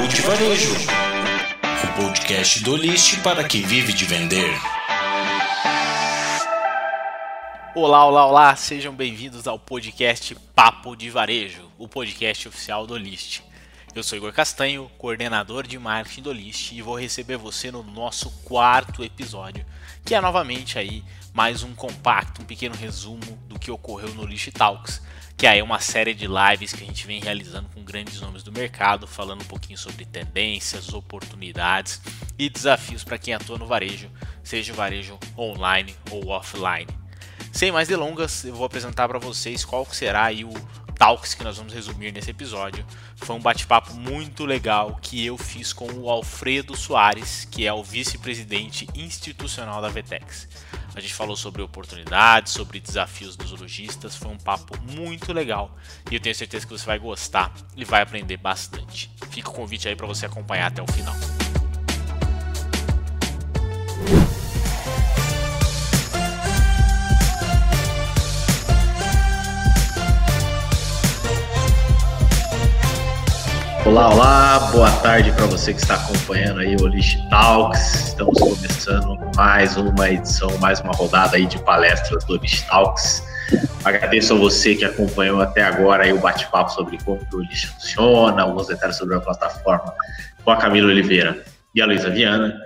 [0.00, 0.72] Papo de Varejo,
[1.84, 4.50] o podcast do List para quem vive de vender.
[7.74, 13.42] Olá, olá, olá, sejam bem-vindos ao podcast Papo de Varejo, o podcast oficial do List.
[13.94, 18.30] Eu sou Igor Castanho, coordenador de marketing do List, e vou receber você no nosso
[18.42, 19.66] quarto episódio,
[20.02, 21.04] que é novamente aí
[21.34, 25.02] mais um compacto, um pequeno resumo do que ocorreu no List Talks,
[25.40, 28.42] que aí é uma série de lives que a gente vem realizando com grandes nomes
[28.42, 31.98] do mercado, falando um pouquinho sobre tendências, oportunidades
[32.38, 34.10] e desafios para quem atua no varejo,
[34.44, 36.86] seja o varejo online ou offline.
[37.50, 40.52] Sem mais delongas, eu vou apresentar para vocês qual será o
[41.00, 42.84] Talks que nós vamos resumir nesse episódio.
[43.16, 47.82] Foi um bate-papo muito legal que eu fiz com o Alfredo Soares, que é o
[47.82, 50.46] vice-presidente institucional da Vetex.
[50.94, 54.14] A gente falou sobre oportunidades, sobre desafios dos lojistas.
[54.14, 55.74] Foi um papo muito legal
[56.10, 59.10] e eu tenho certeza que você vai gostar e vai aprender bastante.
[59.30, 61.14] Fica o convite aí para você acompanhar até o final.
[73.90, 78.10] Olá, olá, boa tarde para você que está acompanhando aí o List Talks.
[78.10, 83.20] Estamos começando mais uma edição, mais uma rodada aí de palestras do List Talks.
[83.84, 88.42] Agradeço a você que acompanhou até agora aí o bate-papo sobre como o List funciona,
[88.42, 89.92] alguns detalhes sobre a plataforma
[90.44, 91.42] com a Camila Oliveira
[91.74, 92.56] e a Luísa Viana.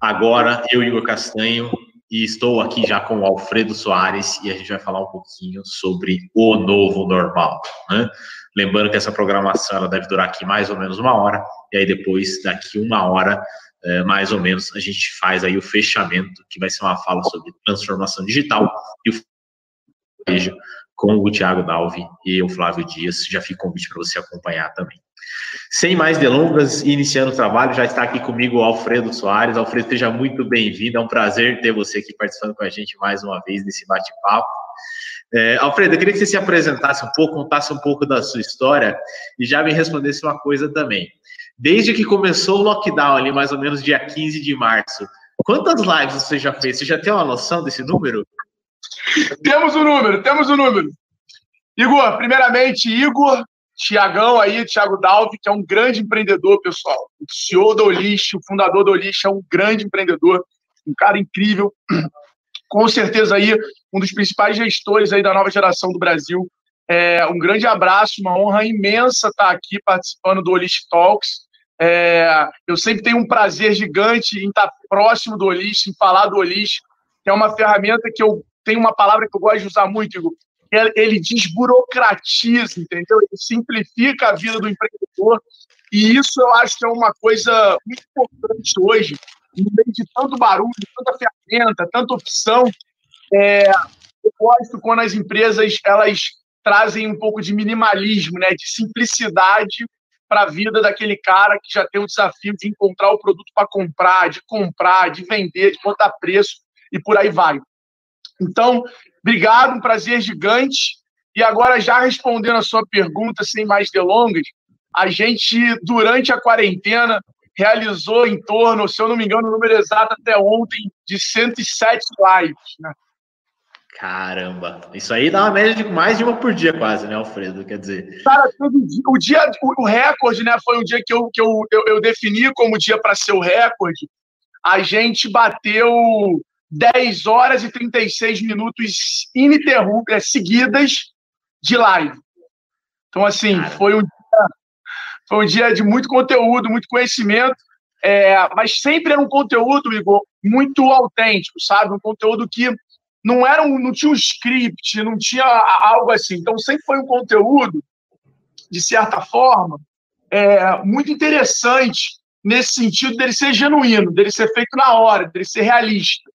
[0.00, 1.72] Agora, eu, Igor Castanho,
[2.10, 5.62] e estou aqui já com o Alfredo Soares e a gente vai falar um pouquinho
[5.64, 7.60] sobre o novo normal.
[7.90, 8.08] Né?
[8.56, 11.86] Lembrando que essa programação ela deve durar aqui mais ou menos uma hora, e aí
[11.86, 13.42] depois, daqui uma hora,
[13.84, 17.22] é, mais ou menos, a gente faz aí o fechamento, que vai ser uma fala
[17.24, 18.70] sobre transformação digital
[19.06, 19.14] e o
[20.98, 23.24] com o Thiago Dalvi e o Flávio Dias.
[23.30, 25.00] Já fica convite para você acompanhar também.
[25.70, 29.56] Sem mais delongas, iniciando o trabalho, já está aqui comigo o Alfredo Soares.
[29.56, 30.98] Alfredo, seja muito bem-vindo.
[30.98, 34.48] É um prazer ter você aqui participando com a gente mais uma vez nesse bate-papo.
[35.34, 38.40] É, Alfredo, eu queria que você se apresentasse um pouco, contasse um pouco da sua
[38.40, 38.98] história
[39.38, 41.08] e já me respondesse uma coisa também.
[41.58, 45.06] Desde que começou o lockdown ali, mais ou menos dia 15 de março,
[45.44, 46.78] quantas lives você já fez?
[46.78, 48.26] Você já tem uma noção desse número?
[49.42, 50.88] Temos o um número, temos o um número.
[51.76, 53.44] Igor, primeiramente, Igor,
[53.78, 57.08] Tiagão aí, Thiago Dalvi, que é um grande empreendedor, pessoal.
[57.20, 60.44] O CEO da Olist, o fundador da Olist, é um grande empreendedor,
[60.86, 61.72] um cara incrível
[62.68, 63.56] com certeza aí
[63.92, 66.46] um dos principais gestores aí da nova geração do Brasil.
[66.90, 71.46] É, um grande abraço, uma honra imensa estar aqui participando do Olist Talks.
[71.80, 76.36] É, eu sempre tenho um prazer gigante em estar próximo do Olist, em falar do
[76.36, 76.80] Olist,
[77.22, 80.18] que é uma ferramenta que eu tenho uma palavra que eu gosto de usar muito,
[80.18, 80.32] Igor.
[80.70, 83.18] Ele desburocratiza, entendeu?
[83.20, 85.42] Ele simplifica a vida do empreendedor.
[85.92, 89.16] E isso eu acho que é uma coisa muito importante hoje,
[89.56, 92.64] no meio de tanto barulho, tanta ferramenta, tanta opção,
[93.32, 93.68] é,
[94.24, 96.20] eu gosto quando as empresas elas
[96.62, 99.86] trazem um pouco de minimalismo, né, de simplicidade
[100.28, 103.66] para a vida daquele cara que já tem o desafio de encontrar o produto para
[103.66, 106.56] comprar, de comprar, de vender, de botar preço
[106.92, 107.58] e por aí vai.
[108.40, 108.82] Então,
[109.22, 110.96] obrigado, um prazer gigante.
[111.34, 114.42] E agora, já respondendo a sua pergunta, sem mais delongas,
[114.94, 117.20] a gente, durante a quarentena,
[117.56, 122.00] realizou em torno, se eu não me engano, o número exato até ontem, de 107
[122.18, 122.76] lives.
[122.80, 122.92] Né?
[123.98, 127.64] Caramba, isso aí dá uma média de mais de uma por dia, quase, né, Alfredo?
[127.64, 128.22] Quer dizer.
[128.22, 132.00] Cara, o dia, o, recorde, né, foi um dia que eu, que eu, eu, eu
[132.00, 134.08] defini como dia para ser o recorde.
[134.64, 135.90] A gente bateu
[136.70, 141.12] 10 horas e 36 minutos ininterruptas, seguidas
[141.62, 142.18] de live.
[143.08, 143.70] Então, assim, Cara.
[143.70, 144.02] foi um
[145.28, 147.56] foi um dia de muito conteúdo, muito conhecimento,
[148.02, 151.94] é, mas sempre era um conteúdo, Igor, muito autêntico, sabe?
[151.94, 152.74] Um conteúdo que
[153.22, 156.36] não era um, não tinha um script, não tinha algo assim.
[156.36, 157.84] Então sempre foi um conteúdo,
[158.70, 159.78] de certa forma,
[160.30, 165.62] é, muito interessante nesse sentido dele ser genuíno, dele ser feito na hora, dele ser
[165.62, 166.30] realista,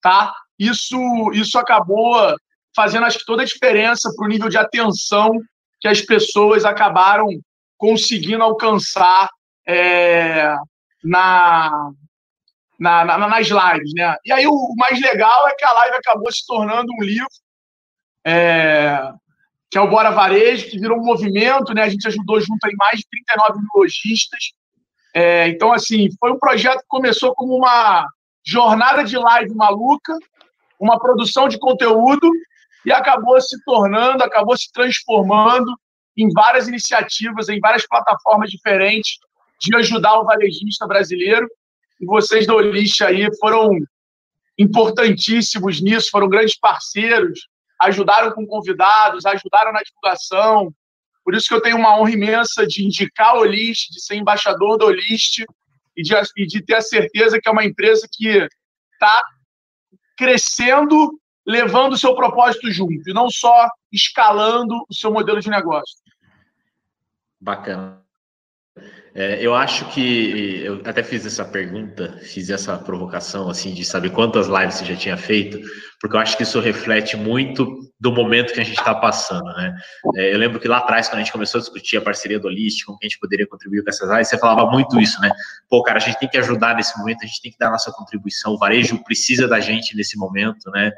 [0.00, 0.32] tá?
[0.58, 0.96] Isso,
[1.32, 2.34] isso acabou
[2.74, 5.30] fazendo acho que toda a diferença para o nível de atenção
[5.80, 7.26] que as pessoas acabaram
[7.76, 9.28] conseguindo alcançar
[9.66, 10.54] é,
[11.02, 11.90] na,
[12.78, 13.92] na, na, nas lives.
[13.94, 14.16] Né?
[14.24, 17.28] E aí o mais legal é que a live acabou se tornando um livro,
[18.24, 19.10] é,
[19.70, 21.82] que é o Bora Varejo, que virou um movimento, né?
[21.82, 24.52] a gente ajudou junto em mais de 39 mil lojistas.
[25.14, 28.06] É, então, assim, foi um projeto que começou como uma
[28.50, 30.16] jornada de live maluca,
[30.78, 32.28] uma produção de conteúdo,
[32.84, 35.72] e acabou se tornando, acabou se transformando
[36.16, 39.18] em várias iniciativas, em várias plataformas diferentes,
[39.60, 41.46] de ajudar o varejista brasileiro.
[42.00, 43.70] E vocês da Olist aí foram
[44.58, 47.46] importantíssimos nisso, foram grandes parceiros,
[47.80, 50.72] ajudaram com convidados, ajudaram na divulgação.
[51.24, 54.76] Por isso que eu tenho uma honra imensa de indicar o Olist, de ser embaixador
[54.76, 55.44] do Olist
[55.96, 58.48] e de, e de ter a certeza que é uma empresa que
[58.92, 59.22] está
[60.16, 65.96] crescendo, levando o seu propósito junto, e não só escalando o seu modelo de negócio.
[67.40, 68.04] Bacana.
[69.14, 74.10] É, eu acho que eu até fiz essa pergunta, fiz essa provocação assim de saber
[74.10, 75.60] quantas lives você já tinha feito,
[76.00, 79.76] porque eu acho que isso reflete muito do momento que a gente está passando, né?
[80.16, 82.46] É, eu lembro que lá atrás, quando a gente começou a discutir a parceria do
[82.46, 85.30] Olist, como que a gente poderia contribuir com essas lives, você falava muito isso, né?
[85.68, 87.72] Pô, cara, a gente tem que ajudar nesse momento, a gente tem que dar a
[87.72, 90.92] nossa contribuição, o varejo precisa da gente nesse momento, né?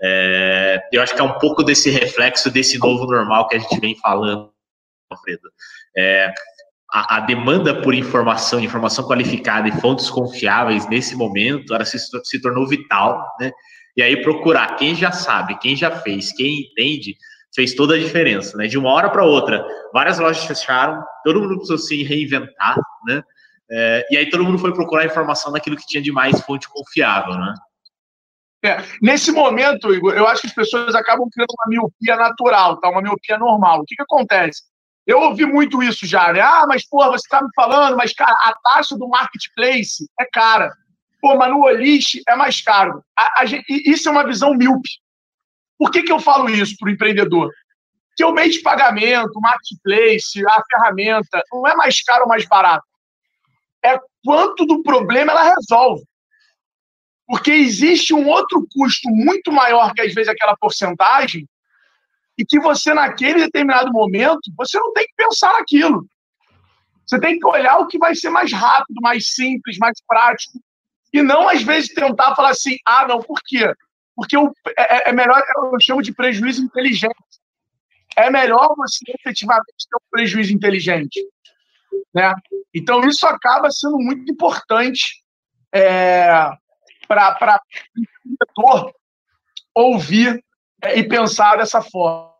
[0.00, 3.78] É, eu acho que é um pouco desse reflexo desse novo normal que a gente
[3.78, 4.50] vem falando,
[5.10, 5.50] Alfredo.
[5.96, 6.32] É,
[6.90, 12.40] a, a, demanda por informação, informação qualificada e fontes confiáveis nesse momento, ela se, se
[12.40, 13.52] tornou vital, né?
[13.96, 17.16] E aí procurar quem já sabe, quem já fez, quem entende,
[17.54, 18.66] fez toda a diferença, né?
[18.66, 22.76] De uma hora para outra, várias lojas fecharam, todo mundo precisou se reinventar,
[23.06, 23.22] né?
[23.70, 27.34] É, e aí todo mundo foi procurar informação daquilo que tinha de mais fonte confiável,
[27.34, 27.54] né?
[28.64, 32.88] É, nesse momento, Igor, eu acho que as pessoas acabam criando uma miopia natural, tá?
[32.88, 33.80] Uma miopia normal.
[33.80, 34.62] O que, que acontece?
[35.08, 36.40] Eu ouvi muito isso já, né?
[36.40, 40.70] Ah, mas, pô, você tá me falando, mas, cara, a taxa do marketplace é cara.
[41.18, 43.02] Pô, mas no Olist é mais caro.
[43.18, 44.90] A, a gente, isso é uma visão míope.
[45.78, 47.50] Por que, que eu falo isso para o empreendedor?
[48.18, 52.84] Que o meio de pagamento, marketplace, a ferramenta, não é mais caro ou mais barato.
[53.82, 56.04] É quanto do problema ela resolve.
[57.26, 61.48] Porque existe um outro custo muito maior que, às vezes, aquela porcentagem,
[62.38, 66.06] e que você, naquele determinado momento, você não tem que pensar naquilo.
[67.04, 70.60] Você tem que olhar o que vai ser mais rápido, mais simples, mais prático.
[71.12, 73.72] E não, às vezes, tentar falar assim, ah, não, por quê?
[74.14, 77.14] Porque o, é, é, é melhor, eu chamo de prejuízo inteligente.
[78.16, 81.20] É melhor você efetivamente ter um prejuízo inteligente.
[82.14, 82.32] Né?
[82.72, 85.24] Então, isso acaba sendo muito importante
[85.72, 86.50] é,
[87.08, 87.60] para
[88.58, 88.92] o
[89.74, 90.44] ouvir
[90.82, 92.32] e pensar dessa forma.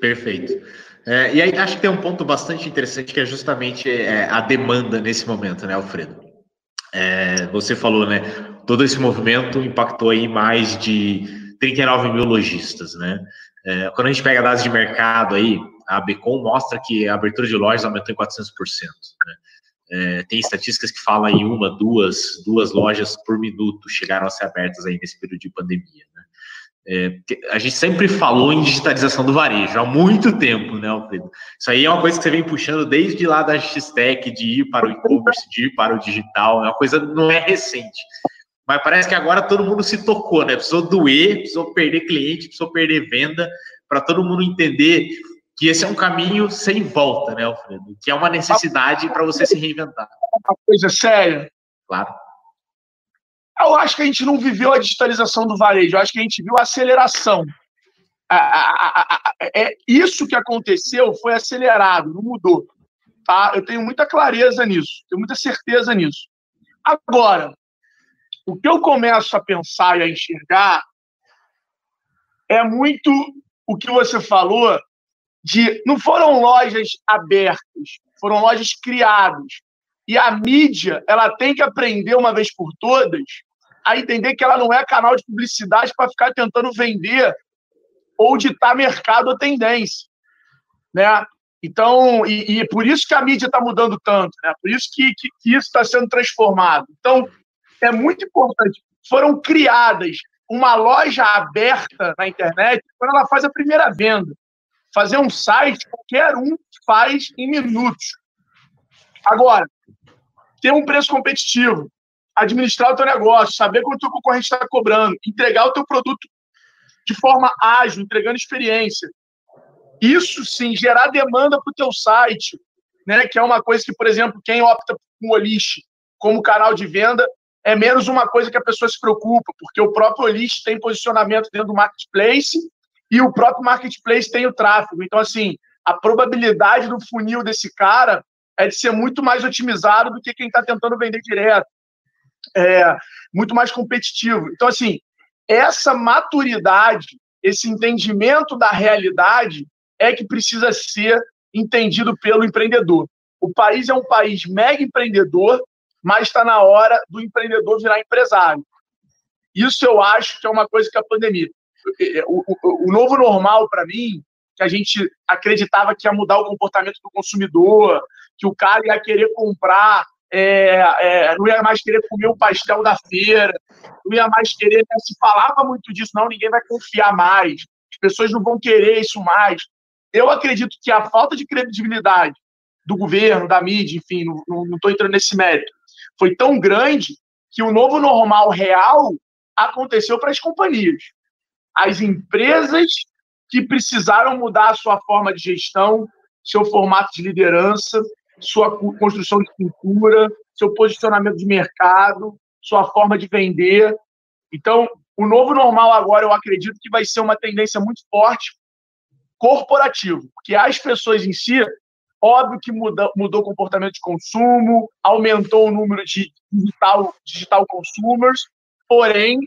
[0.00, 0.66] Perfeito.
[1.06, 4.40] É, e aí acho que tem um ponto bastante interessante que é justamente é, a
[4.40, 6.20] demanda nesse momento, né, Alfredo?
[6.92, 8.20] É, você falou, né?
[8.66, 13.18] Todo esse movimento impactou aí mais de 39 mil lojistas, né?
[13.64, 15.58] É, quando a gente pega dados de mercado aí,
[15.88, 18.26] a Becom mostra que a abertura de lojas aumentou em 400%.
[19.26, 19.34] Né?
[19.90, 24.44] É, tem estatísticas que falam em uma, duas, duas lojas por minuto chegaram a ser
[24.44, 26.04] abertas aí nesse período de pandemia.
[26.14, 26.22] Né?
[26.90, 27.18] É,
[27.50, 31.30] a gente sempre falou em digitalização do varejo há muito tempo, né, Alfredo?
[31.58, 34.70] Isso aí é uma coisa que você vem puxando desde lá da X-Tech, de ir
[34.70, 38.00] para o e-commerce, de ir para o digital, é uma coisa não é recente.
[38.66, 40.54] Mas parece que agora todo mundo se tocou, né?
[40.54, 43.48] Precisou doer, precisou perder cliente, precisou perder venda,
[43.88, 45.08] para todo mundo entender
[45.58, 47.98] que esse é um caminho sem volta, né, Alfredo?
[48.00, 50.08] Que é uma necessidade para você se reinventar.
[50.32, 51.50] Uma coisa séria.
[51.88, 52.14] Claro.
[53.60, 56.22] Eu acho que a gente não viveu a digitalização do varejo, eu acho que a
[56.22, 57.44] gente viu a aceleração.
[59.52, 62.68] É isso que aconteceu foi acelerado, não mudou.
[63.26, 63.52] Tá?
[63.54, 66.28] Eu tenho muita clareza nisso, tenho muita certeza nisso.
[66.84, 67.52] Agora,
[68.46, 70.84] o que eu começo a pensar e a enxergar
[72.48, 73.10] é muito
[73.66, 74.78] o que você falou
[75.42, 79.60] de não foram lojas abertas, foram lojas criadas.
[80.06, 83.22] E a mídia, ela tem que aprender uma vez por todas
[83.84, 87.34] a entender que ela não é canal de publicidade para ficar tentando vender
[88.16, 90.08] ou ditar mercado ou tendência,
[90.92, 91.24] né?
[91.62, 94.52] Então, e, e por isso que a mídia está mudando tanto, né?
[94.60, 96.86] Por isso que, que, que isso está sendo transformado.
[96.98, 97.28] Então,
[97.80, 98.82] é muito importante.
[99.08, 100.18] Foram criadas
[100.48, 104.32] uma loja aberta na internet quando ela faz a primeira venda.
[104.94, 108.16] Fazer um site, qualquer um faz em minutos.
[109.24, 109.66] Agora,
[110.60, 111.90] ter um preço competitivo,
[112.34, 116.28] administrar o teu negócio, saber quanto o teu concorrente está cobrando, entregar o teu produto
[117.06, 119.08] de forma ágil, entregando experiência.
[120.00, 122.58] Isso sim, gerar demanda para o teu site,
[123.06, 123.26] né?
[123.26, 125.80] Que é uma coisa que, por exemplo, quem opta por um Olist
[126.18, 127.26] como canal de venda
[127.64, 131.48] é menos uma coisa que a pessoa se preocupa, porque o próprio Olist tem posicionamento
[131.52, 132.58] dentro do marketplace
[133.10, 135.02] e o próprio marketplace tem o tráfego.
[135.02, 138.22] Então, assim, a probabilidade do funil desse cara
[138.58, 141.66] é de ser muito mais otimizado do que quem está tentando vender direto.
[142.56, 142.96] É
[143.32, 144.50] muito mais competitivo.
[144.52, 144.98] Então, assim,
[145.46, 149.66] essa maturidade, esse entendimento da realidade
[149.98, 151.20] é que precisa ser
[151.54, 153.08] entendido pelo empreendedor.
[153.40, 155.62] O país é um país mega empreendedor,
[156.02, 158.64] mas está na hora do empreendedor virar empresário.
[159.54, 161.48] Isso eu acho que é uma coisa que a pandemia.
[162.26, 164.22] O, o, o novo normal, para mim,
[164.56, 168.02] que a gente acreditava que ia mudar o comportamento do consumidor,
[168.36, 172.82] que o cara ia querer comprar, é, é, não ia mais querer comer o pastel
[172.82, 173.52] da feira,
[174.04, 174.78] não ia mais querer.
[174.78, 174.96] Né?
[174.98, 179.22] Se falava muito disso, não, ninguém vai confiar mais, as pessoas não vão querer isso
[179.22, 179.62] mais.
[180.12, 182.34] Eu acredito que a falta de credibilidade
[182.84, 185.70] do governo, da mídia, enfim, não estou entrando nesse mérito,
[186.18, 187.14] foi tão grande
[187.50, 189.14] que o novo normal real
[189.56, 191.02] aconteceu para as companhias.
[191.78, 192.90] As empresas
[193.48, 196.08] que precisaram mudar a sua forma de gestão,
[196.42, 198.02] seu formato de liderança,
[198.40, 203.96] sua construção de cultura, seu posicionamento de mercado, sua forma de vender.
[204.52, 208.56] Então, o novo normal agora, eu acredito que vai ser uma tendência muito forte
[209.38, 211.64] corporativo, porque as pessoas em si,
[212.20, 218.48] óbvio que muda, mudou o comportamento de consumo, aumentou o número de digital, digital consumers,
[218.88, 219.38] porém,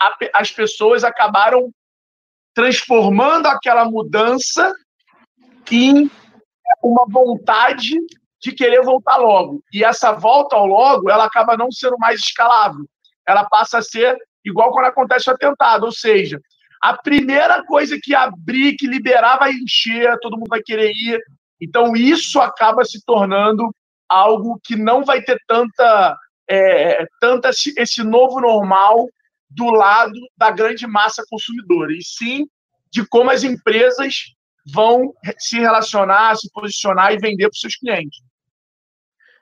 [0.00, 1.70] a, as pessoas acabaram
[2.54, 4.72] transformando aquela mudança
[5.70, 6.10] em
[6.82, 7.96] uma vontade
[8.40, 9.62] de querer voltar logo.
[9.72, 12.84] E essa volta ao logo, ela acaba não sendo mais escalável.
[13.26, 16.40] Ela passa a ser igual quando acontece o atentado, ou seja,
[16.80, 21.20] a primeira coisa que abrir, que liberar, vai encher, todo mundo vai querer ir.
[21.60, 23.68] Então, isso acaba se tornando
[24.08, 26.16] algo que não vai ter tanta,
[26.48, 29.06] é, tanta esse novo normal
[29.50, 32.46] do lado da grande massa consumidora, e sim
[32.90, 34.14] de como as empresas
[34.72, 38.20] vão se relacionar, se posicionar e vender para os seus clientes.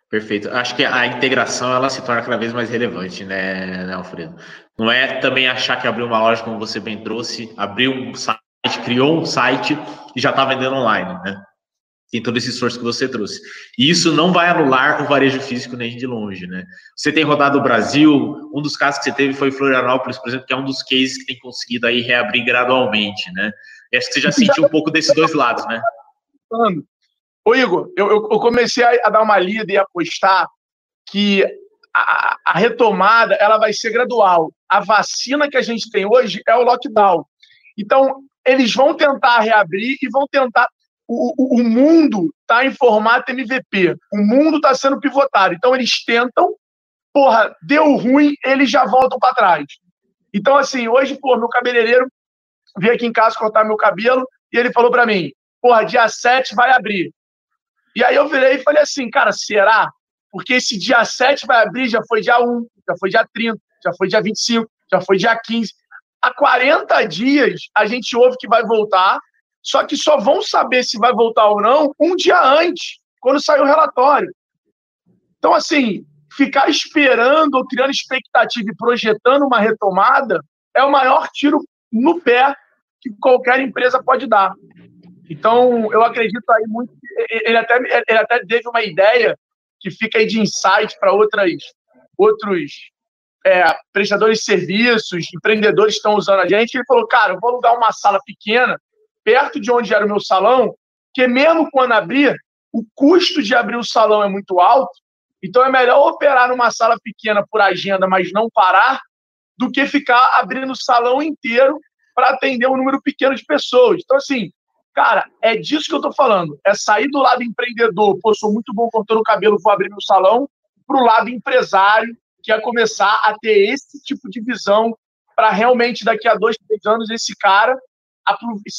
[0.08, 0.48] Perfeito.
[0.50, 4.36] Acho que a integração ela se torna cada vez mais relevante, né, né Alfredo?
[4.78, 8.38] Não é também achar que abriu uma loja, como você bem trouxe, abriu um site,
[8.84, 9.76] criou um site
[10.14, 11.42] e já está vendendo online, né?
[12.16, 13.42] Tem todo esse esforço que você trouxe.
[13.76, 16.64] E isso não vai anular o varejo físico nem de longe, né?
[16.96, 18.10] Você tem rodado o Brasil,
[18.54, 21.18] um dos casos que você teve foi Florianópolis, por exemplo, que é um dos cases
[21.18, 23.52] que tem conseguido aí reabrir gradualmente, né?
[23.92, 25.78] E acho que você já sentiu um pouco desses dois lados, né?
[27.44, 30.48] Ô, Igor, eu, eu comecei a, dar uma lida e apostar
[31.10, 31.44] que
[31.94, 34.50] a, a retomada ela vai ser gradual.
[34.66, 37.26] A vacina que a gente tem hoje é o lockdown.
[37.76, 40.66] Então, eles vão tentar reabrir e vão tentar
[41.08, 43.96] o, o, mundo está em formato MVP.
[44.12, 45.54] O mundo está sendo pivotado.
[45.54, 46.54] Então, eles tentam,
[47.12, 49.64] porra, deu ruim, eles já voltam para trás.
[50.34, 52.06] Então, assim, hoje, pô, meu cabeleireiro
[52.78, 55.32] veio aqui em casa cortar meu cabelo e ele falou para mim,
[55.62, 57.10] porra, dia 7 vai abrir.
[57.94, 59.90] E aí eu virei e falei assim, cara, será?
[60.30, 63.92] Porque esse dia 7 vai abrir, já foi dia 1, já foi dia 30, já
[63.94, 65.72] foi dia 25, já foi dia 15.
[66.20, 69.18] Há 40 dias a gente ouve que vai voltar,
[69.66, 73.60] só que só vão saber se vai voltar ou não um dia antes, quando sair
[73.60, 74.32] o relatório.
[75.38, 76.06] Então, assim,
[76.36, 80.40] ficar esperando ou criando expectativa e projetando uma retomada
[80.72, 81.58] é o maior tiro
[81.92, 82.54] no pé
[83.00, 84.52] que qualquer empresa pode dar.
[85.28, 86.92] Então, eu acredito aí muito.
[87.28, 87.76] Ele até,
[88.08, 89.36] ele até teve uma ideia
[89.80, 91.50] que fica aí de insight para outras
[92.16, 92.72] outros
[93.44, 96.76] é, prestadores de serviços, empreendedores que estão usando a gente.
[96.76, 98.80] Ele falou, cara, eu vou alugar uma sala pequena
[99.26, 100.72] perto de onde era o meu salão,
[101.12, 102.32] que mesmo quando abrir,
[102.72, 104.92] o custo de abrir o salão é muito alto,
[105.42, 109.00] então é melhor operar numa sala pequena por agenda, mas não parar,
[109.58, 111.80] do que ficar abrindo o salão inteiro
[112.14, 114.00] para atender um número pequeno de pessoas.
[114.04, 114.52] Então, assim,
[114.94, 116.56] cara, é disso que eu estou falando.
[116.64, 120.00] É sair do lado empreendedor, pô, sou muito bom cortando o cabelo, vou abrir meu
[120.02, 120.48] salão,
[120.86, 124.96] para o lado empresário, que é começar a ter esse tipo de visão
[125.34, 127.76] para realmente, daqui a dois, três anos, esse cara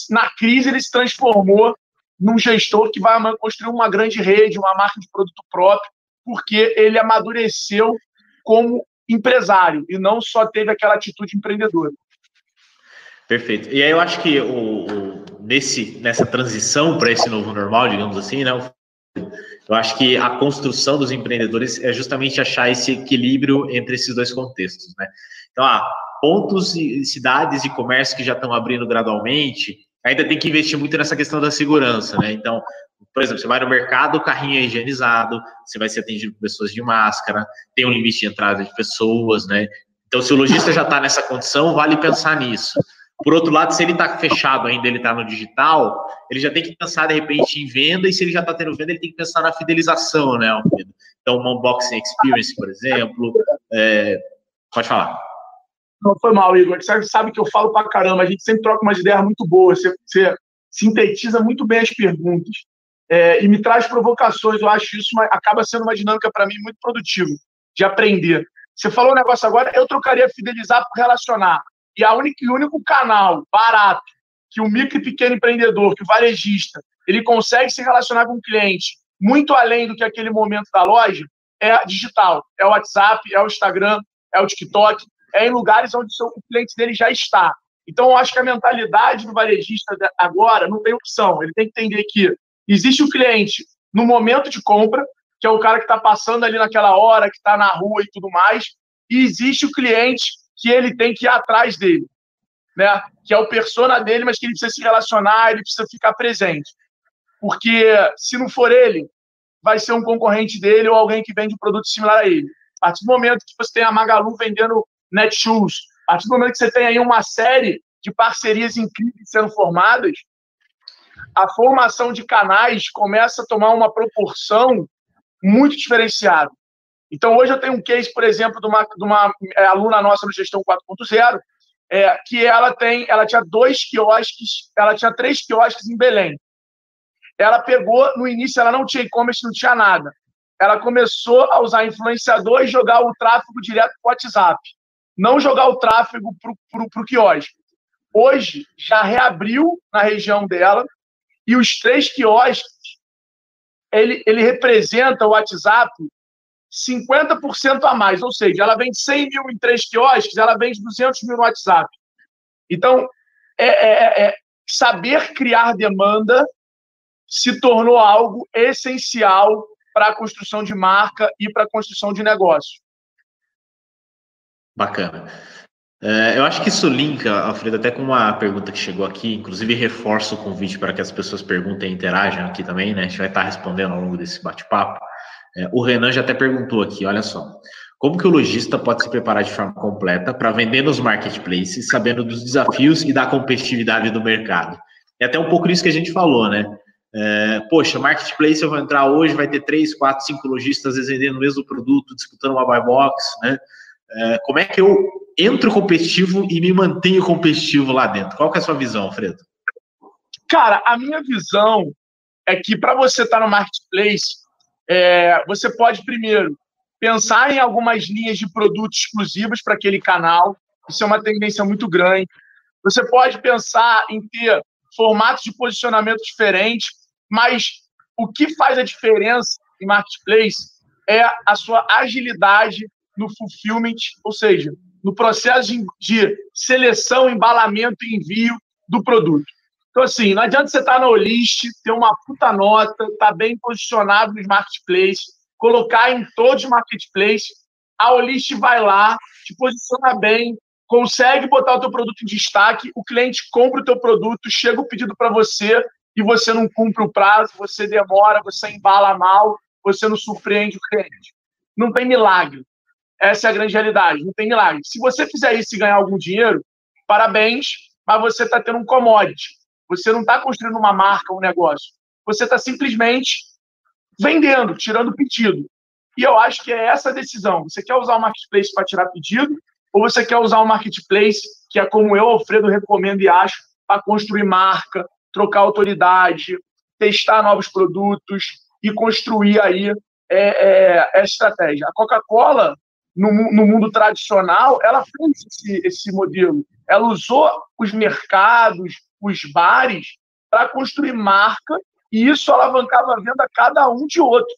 [0.10, 1.76] na crise ele se transformou
[2.20, 5.90] num gestor que vai construir uma grande rede, uma marca de produto próprio,
[6.26, 7.96] porque ele amadureceu
[8.44, 11.92] como empresário e não só teve aquela atitude empreendedora.
[13.28, 13.70] Perfeito.
[13.70, 18.18] E aí eu acho que o, o nesse, nessa transição para esse novo normal, digamos
[18.18, 18.52] assim, né?
[19.68, 24.32] Eu acho que a construção dos empreendedores é justamente achar esse equilíbrio entre esses dois
[24.32, 25.08] contextos, né?
[25.52, 25.90] Então, ah,
[26.22, 30.98] pontos e cidades e comércio que já estão abrindo gradualmente, ainda tem que investir muito
[30.98, 32.32] nessa questão da segurança, né?
[32.32, 32.62] Então,
[33.14, 36.42] por exemplo, você vai no mercado, o carrinho é higienizado, você vai ser atendido por
[36.42, 37.46] pessoas de máscara,
[37.76, 39.68] tem um limite de entrada de pessoas, né?
[40.08, 42.80] Então, se o lojista já está nessa condição, vale pensar nisso.
[43.24, 46.64] Por outro lado, se ele está fechado ainda, ele está no digital, ele já tem
[46.64, 49.10] que pensar, de repente, em venda, e se ele já está tendo venda, ele tem
[49.10, 50.92] que pensar na fidelização, né, Alfredo?
[51.22, 53.34] Então, uma unboxing experience, por exemplo.
[53.74, 54.18] É...
[54.72, 55.20] Pode falar.
[56.02, 56.82] Não foi mal, Igor.
[56.82, 59.82] Você sabe que eu falo pra caramba, a gente sempre troca umas ideias muito boas.
[59.82, 60.36] Você, você,
[60.70, 62.54] sintetiza muito bem as perguntas
[63.10, 64.62] é, e me traz provocações.
[64.62, 67.30] Eu acho isso uma, acaba sendo uma dinâmica para mim muito produtiva
[67.76, 68.46] de aprender.
[68.76, 71.62] Você falou um negócio agora, eu trocaria fidelizar por relacionar.
[71.98, 72.20] E a o
[72.54, 74.04] único canal barato
[74.52, 78.42] que o micro e pequeno empreendedor, que o varejista, ele consegue se relacionar com o
[78.42, 81.26] cliente muito além do que aquele momento da loja,
[81.60, 82.46] é digital.
[82.60, 84.00] É o WhatsApp, é o Instagram,
[84.34, 87.54] é o TikTok, é em lugares onde o cliente dele já está.
[87.88, 91.42] Então, eu acho que a mentalidade do varejista agora não tem opção.
[91.42, 92.36] Ele tem que entender que
[92.68, 95.06] existe o cliente no momento de compra,
[95.40, 98.10] que é o cara que está passando ali naquela hora, que está na rua e
[98.12, 98.66] tudo mais,
[99.10, 100.26] e existe o cliente
[100.58, 102.06] que ele tem que ir atrás dele,
[102.76, 103.02] né?
[103.26, 106.70] Que é o persona dele, mas que ele precisa se relacionar, ele precisa ficar presente.
[107.40, 109.08] Porque se não for ele,
[109.62, 112.48] vai ser um concorrente dele ou alguém que vende um produto similar a ele.
[112.82, 115.76] A partir do momento que você tem a Magalu vendendo Netshoes,
[116.08, 120.14] a partir do momento que você tem aí uma série de parcerias incríveis sendo formadas,
[121.36, 124.88] a formação de canais começa a tomar uma proporção
[125.44, 126.50] muito diferenciada.
[127.12, 130.26] Então, hoje eu tenho um case, por exemplo, de uma, de uma é, aluna nossa
[130.26, 131.40] no Gestão 4.0,
[131.90, 136.38] é, que ela tem, ela tinha dois quiosques, ela tinha três quiosques em Belém.
[137.38, 140.12] Ela pegou, no início, ela não tinha e-commerce, não tinha nada.
[140.60, 144.60] Ela começou a usar influenciador e jogar o tráfego direto para o WhatsApp.
[145.18, 146.36] Não jogar o tráfego
[146.72, 147.56] para o quiosque.
[148.14, 150.86] Hoje, já reabriu na região dela,
[151.46, 152.68] e os três quiosques,
[153.92, 155.92] ele, ele representa o WhatsApp
[156.72, 161.24] 50% a mais, ou seja, ela vende 100 mil em três quiosques, ela vende 200
[161.24, 161.90] mil no WhatsApp.
[162.70, 163.08] Então,
[163.58, 166.46] é, é, é, é saber criar demanda
[167.26, 172.82] se tornou algo essencial para a construção de marca e para a construção de negócio.
[174.78, 175.26] Bacana.
[176.00, 179.74] É, eu acho que isso linka, Alfredo, até com uma pergunta que chegou aqui, inclusive
[179.74, 183.02] reforço o convite para que as pessoas perguntem e interajam aqui também, né?
[183.02, 185.04] A gente vai estar respondendo ao longo desse bate-papo.
[185.58, 187.60] É, o Renan já até perguntou aqui, olha só.
[187.98, 192.24] Como que o lojista pode se preparar de forma completa para vender nos marketplaces, sabendo
[192.24, 194.78] dos desafios e da competitividade do mercado?
[195.20, 196.64] É até um pouco disso que a gente falou, né?
[197.16, 201.40] É, poxa, marketplace eu vou entrar hoje, vai ter três, quatro, cinco lojistas vendendo o
[201.40, 203.58] mesmo produto, disputando uma buy box, né?
[204.12, 204.96] É, como é que eu
[205.38, 208.38] entro competitivo e me mantenho competitivo lá dentro?
[208.38, 209.38] Qual que é a sua visão, Alfredo?
[210.50, 211.92] Cara, a minha visão
[212.48, 214.36] é que para você estar tá no marketplace,
[214.90, 216.58] é, você pode primeiro
[217.00, 220.58] pensar em algumas linhas de produtos exclusivos para aquele canal.
[220.90, 222.28] Isso é uma tendência muito grande.
[222.84, 224.62] Você pode pensar em ter
[224.96, 226.90] formatos de posicionamento diferentes,
[227.30, 227.66] mas
[228.18, 230.72] o que faz a diferença em marketplace
[231.08, 234.72] é a sua agilidade no fulfillment, ou seja,
[235.04, 238.56] no processo de, seleção, embalamento e envio
[238.88, 239.46] do produto.
[239.90, 243.58] Então, assim, não adianta você estar na Olist, ter uma puta nota, estar tá bem
[243.58, 245.26] posicionado nos marketplaces,
[245.58, 247.48] colocar em todos os marketplaces,
[247.98, 253.04] a Olist vai lá, te posiciona bem, consegue botar o teu produto em destaque, o
[253.04, 255.84] cliente compra o teu produto, chega o pedido para você
[256.16, 260.82] e você não cumpre o prazo, você demora, você embala mal, você não surpreende o
[260.82, 261.34] cliente.
[261.76, 262.64] Não tem milagre.
[263.20, 264.24] Essa é a grande realidade.
[264.24, 264.82] Não tem milagre.
[264.84, 266.64] Se você fizer isso e ganhar algum dinheiro,
[267.06, 267.68] parabéns,
[268.06, 269.56] mas você está tendo um commodity.
[269.90, 271.94] Você não está construindo uma marca, um negócio.
[272.26, 273.40] Você está simplesmente
[274.20, 275.66] vendendo, tirando pedido.
[276.18, 277.64] E eu acho que é essa a decisão.
[277.64, 279.56] Você quer usar o marketplace para tirar pedido
[279.94, 283.56] ou você quer usar o marketplace, que é como eu, Alfredo, recomendo e acho,
[283.88, 286.58] para construir marca, trocar autoridade,
[287.00, 288.46] testar novos produtos
[288.84, 289.90] e construir aí
[290.30, 290.36] é,
[291.00, 291.88] é, essa estratégia.
[291.88, 292.76] A Coca-Cola
[293.18, 296.64] no, no mundo tradicional, ela fez esse, esse modelo.
[296.88, 300.18] Ela usou os mercados, os bares,
[300.50, 301.78] para construir marca
[302.12, 304.54] e isso alavancava a venda cada um de outro.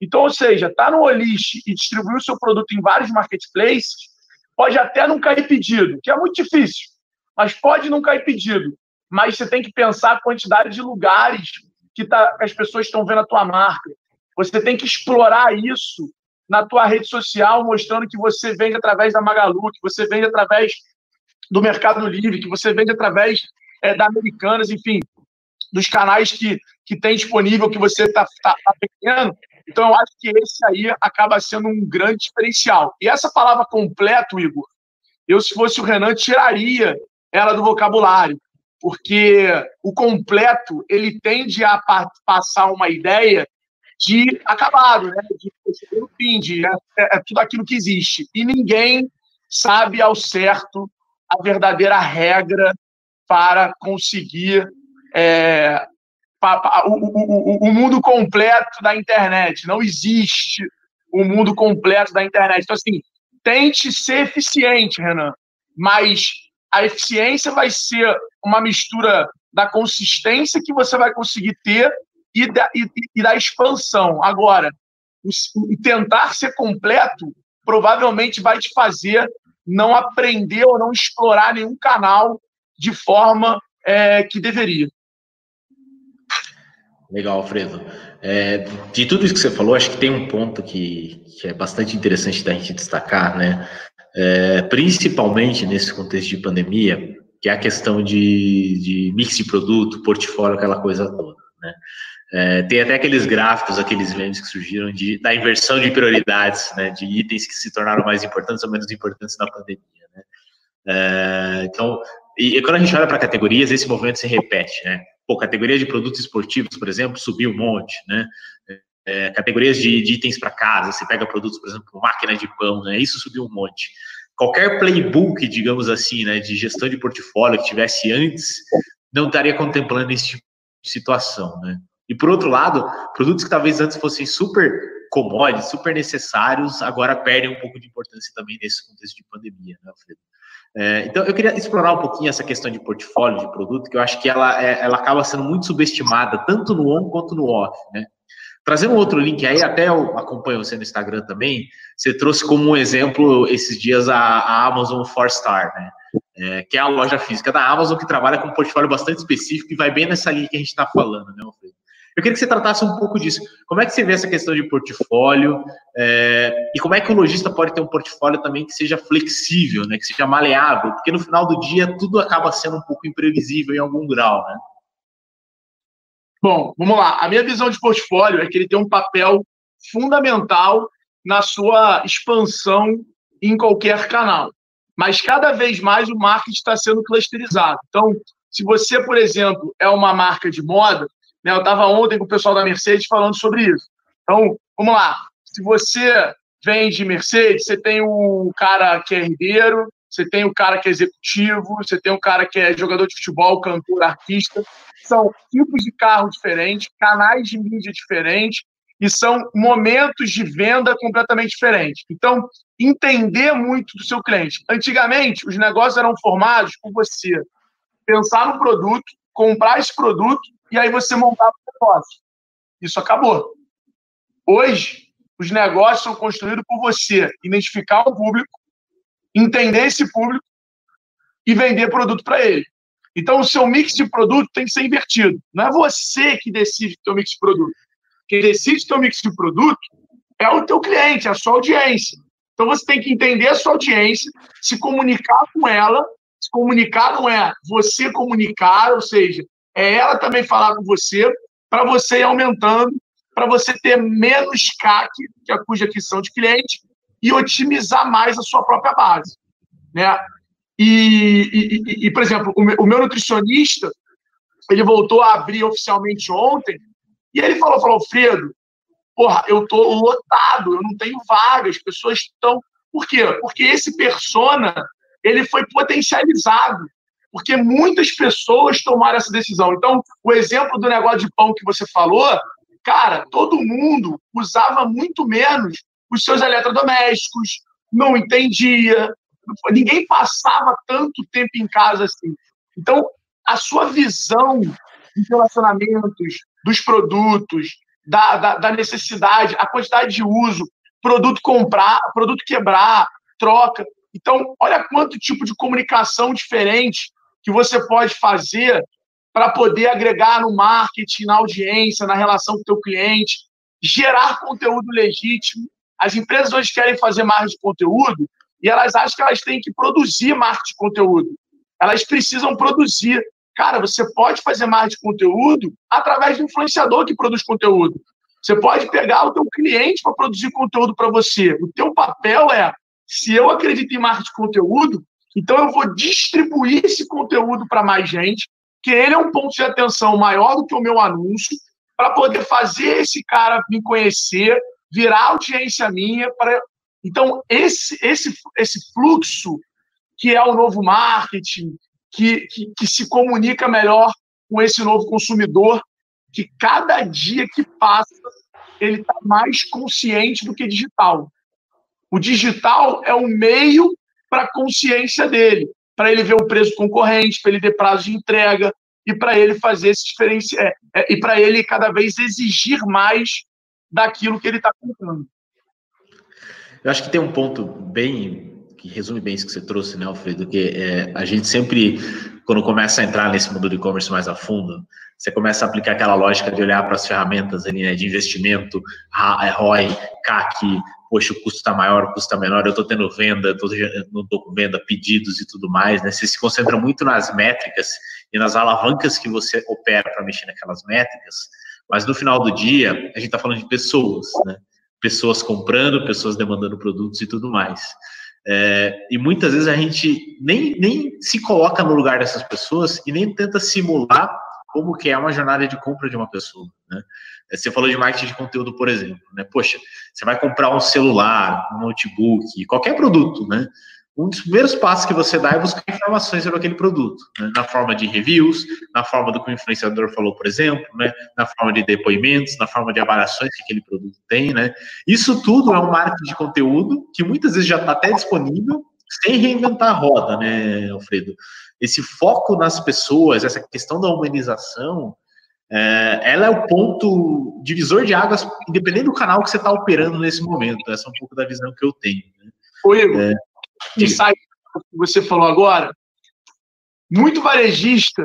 [0.00, 4.08] Então, ou seja, tá no Olist e distribuir o seu produto em vários marketplaces,
[4.56, 6.88] pode até não cair pedido, que é muito difícil,
[7.36, 8.74] mas pode não cair pedido.
[9.10, 11.50] Mas você tem que pensar a quantidade de lugares
[11.94, 13.90] que tá, as pessoas estão vendo a tua marca.
[14.36, 16.10] Você tem que explorar isso
[16.50, 20.72] na tua rede social mostrando que você vende através da Magalu, que você vende através
[21.48, 23.42] do Mercado Livre, que você vende através
[23.80, 24.98] é, da Americanas, enfim,
[25.72, 29.36] dos canais que, que tem disponível, que você está tá, tá vendendo.
[29.68, 32.94] Então, eu acho que esse aí acaba sendo um grande diferencial.
[33.00, 34.66] E essa palavra completo, Igor,
[35.28, 36.96] eu, se fosse o Renan, tiraria
[37.30, 38.36] ela do vocabulário,
[38.80, 39.46] porque
[39.84, 41.80] o completo ele tende a
[42.26, 43.46] passar uma ideia
[44.00, 45.22] de acabado, né?
[45.38, 45.52] de
[45.92, 48.26] no fim, de é, é, é tudo aquilo que existe.
[48.34, 49.10] E ninguém
[49.48, 50.90] sabe ao certo
[51.28, 52.72] a verdadeira regra
[53.28, 54.66] para conseguir
[55.14, 55.86] é,
[56.86, 59.66] o, o, o, mundo completo da internet.
[59.66, 60.64] Não existe
[61.12, 62.62] o mundo completo da internet.
[62.62, 63.00] Então, assim,
[63.42, 65.32] tente ser eficiente, Renan,
[65.76, 66.32] mas
[66.72, 71.92] a eficiência vai ser uma mistura da consistência que você vai conseguir ter
[72.34, 74.22] e da, e, e da expansão.
[74.22, 74.70] Agora,
[75.24, 79.28] o, tentar ser completo provavelmente vai te fazer
[79.66, 82.40] não aprender ou não explorar nenhum canal
[82.78, 84.88] de forma é, que deveria.
[87.10, 87.80] Legal, Alfredo.
[88.22, 88.58] É,
[88.92, 91.96] de tudo isso que você falou, acho que tem um ponto que, que é bastante
[91.96, 93.68] interessante da gente destacar, né?
[94.14, 100.02] É, principalmente nesse contexto de pandemia, que é a questão de, de mix de produto,
[100.02, 101.72] portfólio, aquela coisa toda, né?
[102.32, 106.90] É, tem até aqueles gráficos, aqueles memes que surgiram de, da inversão de prioridades, né,
[106.90, 109.80] de itens que se tornaram mais importantes ou menos importantes na pandemia.
[110.14, 110.22] Né?
[110.86, 112.00] É, então,
[112.38, 114.84] e, e, quando a gente olha para categorias, esse movimento se repete.
[114.84, 115.02] Né?
[115.26, 117.96] Pô, categoria de produtos esportivos, por exemplo, subiu um monte.
[118.06, 118.26] Né?
[119.04, 122.82] É, categorias de, de itens para casa, você pega produtos, por exemplo, máquina de pão,
[122.84, 122.96] né?
[122.98, 123.90] isso subiu um monte.
[124.36, 128.56] Qualquer playbook, digamos assim, né, de gestão de portfólio que tivesse antes,
[129.12, 130.42] não estaria contemplando esse tipo
[130.82, 131.60] de situação.
[131.60, 131.78] Né?
[132.10, 134.68] E por outro lado, produtos que talvez antes fossem super
[135.12, 139.90] commodities, super necessários, agora perdem um pouco de importância também nesse contexto de pandemia, né,
[139.90, 140.18] Alfredo?
[140.76, 144.00] É, então, eu queria explorar um pouquinho essa questão de portfólio de produto, que eu
[144.00, 147.78] acho que ela, é, ela acaba sendo muito subestimada, tanto no on quanto no off,
[147.94, 148.04] né?
[148.64, 152.70] Trazendo um outro link aí, até eu acompanho você no Instagram também, você trouxe como
[152.70, 155.90] um exemplo esses dias a, a Amazon Four Star, né?
[156.36, 159.72] É, que é a loja física da Amazon que trabalha com um portfólio bastante específico
[159.72, 161.69] e vai bem nessa linha que a gente está falando, né, Alfredo?
[162.20, 163.40] Eu queria que você tratasse um pouco disso.
[163.66, 165.64] Como é que você vê essa questão de portfólio
[165.96, 169.86] é, e como é que o lojista pode ter um portfólio também que seja flexível,
[169.86, 170.92] né, que seja maleável?
[170.92, 174.58] Porque no final do dia tudo acaba sendo um pouco imprevisível em algum grau, né?
[176.42, 177.20] Bom, vamos lá.
[177.20, 179.42] A minha visão de portfólio é que ele tem um papel
[179.90, 180.90] fundamental
[181.24, 182.98] na sua expansão
[183.40, 184.52] em qualquer canal.
[184.94, 187.78] Mas cada vez mais o marketing está sendo clusterizado.
[187.88, 188.12] Então,
[188.50, 191.08] se você, por exemplo, é uma marca de moda,
[191.44, 191.52] né?
[191.52, 193.88] Eu estava ontem com o pessoal da Mercedes falando sobre isso.
[194.22, 195.16] Então, vamos lá.
[195.44, 200.78] Se você vende Mercedes, você tem o cara que é herdeiro, você tem o cara
[200.78, 204.62] que é executivo, você tem o cara que é jogador de futebol, cantor, artista.
[205.04, 208.62] São tipos de carro diferentes, canais de mídia diferentes
[209.00, 212.04] e são momentos de venda completamente diferentes.
[212.10, 212.46] Então,
[212.78, 214.62] entender muito do seu cliente.
[214.68, 217.30] Antigamente, os negócios eram formados por você
[218.04, 222.20] pensar no produto, comprar esse produto e aí você montava o negócio.
[222.80, 223.54] Isso acabou.
[224.46, 228.60] Hoje, os negócios são construídos por você identificar o público,
[229.34, 230.44] entender esse público
[231.46, 232.66] e vender produto para ele.
[233.14, 235.40] Então, o seu mix de produto tem que ser invertido.
[235.52, 237.72] Não é você que decide o seu mix de produto.
[238.28, 239.78] Quem decide o seu mix de produto
[240.38, 242.18] é o teu cliente, é a sua audiência.
[242.54, 246.04] Então, você tem que entender a sua audiência, se comunicar com ela.
[246.40, 251.30] Se comunicar não é você comunicar, ou seja, é ela também falar com você,
[251.68, 252.92] para você ir aumentando,
[253.34, 255.10] para você ter menos CAC,
[255.44, 256.80] que é cuja aquisição de cliente,
[257.22, 259.36] e otimizar mais a sua própria base.
[259.94, 260.18] Né?
[260.78, 263.90] E, e, e por exemplo, o meu, nutricionista,
[264.70, 266.78] ele voltou a abrir oficialmente ontem,
[267.34, 268.54] e ele falou, falou, Fredo,
[269.14, 272.58] porra, eu tô lotado, eu não tenho vagas, as pessoas estão...
[272.92, 273.24] Por quê?
[273.40, 274.74] Porque esse persona,
[275.22, 276.86] ele foi potencializado
[277.32, 279.72] porque muitas pessoas tomaram essa decisão.
[279.72, 282.28] Então, o exemplo do negócio de pão que você falou,
[282.82, 287.60] cara, todo mundo usava muito menos os seus eletrodomésticos,
[287.92, 289.14] não entendia,
[289.70, 292.34] ninguém passava tanto tempo em casa assim.
[292.76, 293.06] Então,
[293.46, 294.72] a sua visão de
[295.28, 297.68] relacionamentos, dos produtos,
[298.06, 300.68] da, da, da necessidade, a quantidade de uso,
[301.02, 303.84] produto comprar, produto quebrar, troca.
[304.14, 307.10] Então, olha quanto tipo de comunicação diferente
[307.42, 308.82] que você pode fazer
[309.32, 313.38] para poder agregar no marketing, na audiência, na relação com o teu cliente,
[313.82, 315.68] gerar conteúdo legítimo.
[315.98, 318.30] As empresas hoje querem fazer marketing de conteúdo
[318.62, 321.28] e elas acham que elas têm que produzir marketing de conteúdo.
[321.80, 323.22] Elas precisam produzir.
[323.54, 328.00] Cara, você pode fazer marketing de conteúdo através do influenciador que produz conteúdo.
[328.42, 331.52] Você pode pegar o teu cliente para produzir conteúdo para você.
[331.62, 332.72] O teu papel é,
[333.10, 335.04] se eu acredito em marketing de conteúdo,
[335.36, 338.48] então eu vou distribuir esse conteúdo para mais gente,
[338.80, 341.56] que ele é um ponto de atenção maior do que o meu anúncio,
[341.96, 344.56] para poder fazer esse cara me conhecer,
[344.92, 346.28] virar audiência minha.
[347.04, 349.58] Então, esse, esse, esse fluxo,
[350.16, 351.76] que é o novo marketing,
[352.12, 354.12] que, que, que se comunica melhor
[354.48, 355.82] com esse novo consumidor
[356.32, 358.14] que cada dia que passa
[358.80, 361.28] ele está mais consciente do que digital.
[362.10, 363.96] O digital é o meio
[364.28, 368.16] para a consciência dele, para ele ver o preço concorrente, para ele ter prazo de
[368.16, 368.74] entrega
[369.06, 373.44] e para ele fazer esse diferencial é, é, e para ele cada vez exigir mais
[373.90, 375.26] daquilo que ele está comprando.
[376.82, 380.06] Eu acho que tem um ponto bem que resume bem isso que você trouxe, né,
[380.06, 380.46] Alfredo?
[380.46, 381.98] Que é, a gente sempre,
[382.46, 384.82] quando começa a entrar nesse mundo do e-commerce mais a fundo,
[385.20, 388.82] você começa a aplicar aquela lógica de olhar para as ferramentas ali, né, de investimento,
[389.12, 390.80] ROI, CAC,
[391.10, 393.54] poxa, o custo está maior, o custo está menor, eu estou tendo venda,
[394.10, 396.10] não estou com venda, pedidos e tudo mais, né?
[396.10, 397.90] Você se concentra muito nas métricas
[398.32, 401.50] e nas alavancas que você opera para mexer naquelas métricas,
[401.90, 404.56] mas no final do dia, a gente está falando de pessoas, né?
[405.02, 407.82] Pessoas comprando, pessoas demandando produtos e tudo mais.
[408.48, 413.12] É, e muitas vezes a gente nem, nem se coloca no lugar dessas pessoas e
[413.12, 414.34] nem tenta simular
[414.72, 417.02] como que é uma jornada de compra de uma pessoa, né?
[417.52, 419.44] Você falou de marketing de conteúdo, por exemplo, né?
[419.44, 419.78] Poxa,
[420.14, 423.66] você vai comprar um celular, um notebook, qualquer produto, né?
[424.16, 427.50] Um dos primeiros passos que você dá é buscar informações sobre aquele produto, né?
[427.56, 431.10] na forma de reviews, na forma do que o influenciador falou, por exemplo, né?
[431.38, 434.74] na forma de depoimentos, na forma de avaliações que aquele produto tem, né?
[435.06, 438.84] Isso tudo é um marketing de conteúdo que muitas vezes já está até disponível
[439.22, 441.34] sem reinventar a roda, né, Alfredo?
[441.80, 445.16] Esse foco nas pessoas, essa questão da humanização,
[445.72, 450.18] é, ela é o ponto divisor de águas, independente do canal que você está operando
[450.18, 450.90] nesse momento.
[450.90, 452.24] Essa é um pouco da visão que eu tenho.
[452.42, 452.50] Né?
[452.84, 453.34] Ô, Igor, é,
[453.96, 454.38] insight
[454.90, 455.94] que você falou agora,
[457.10, 458.24] muito varejista,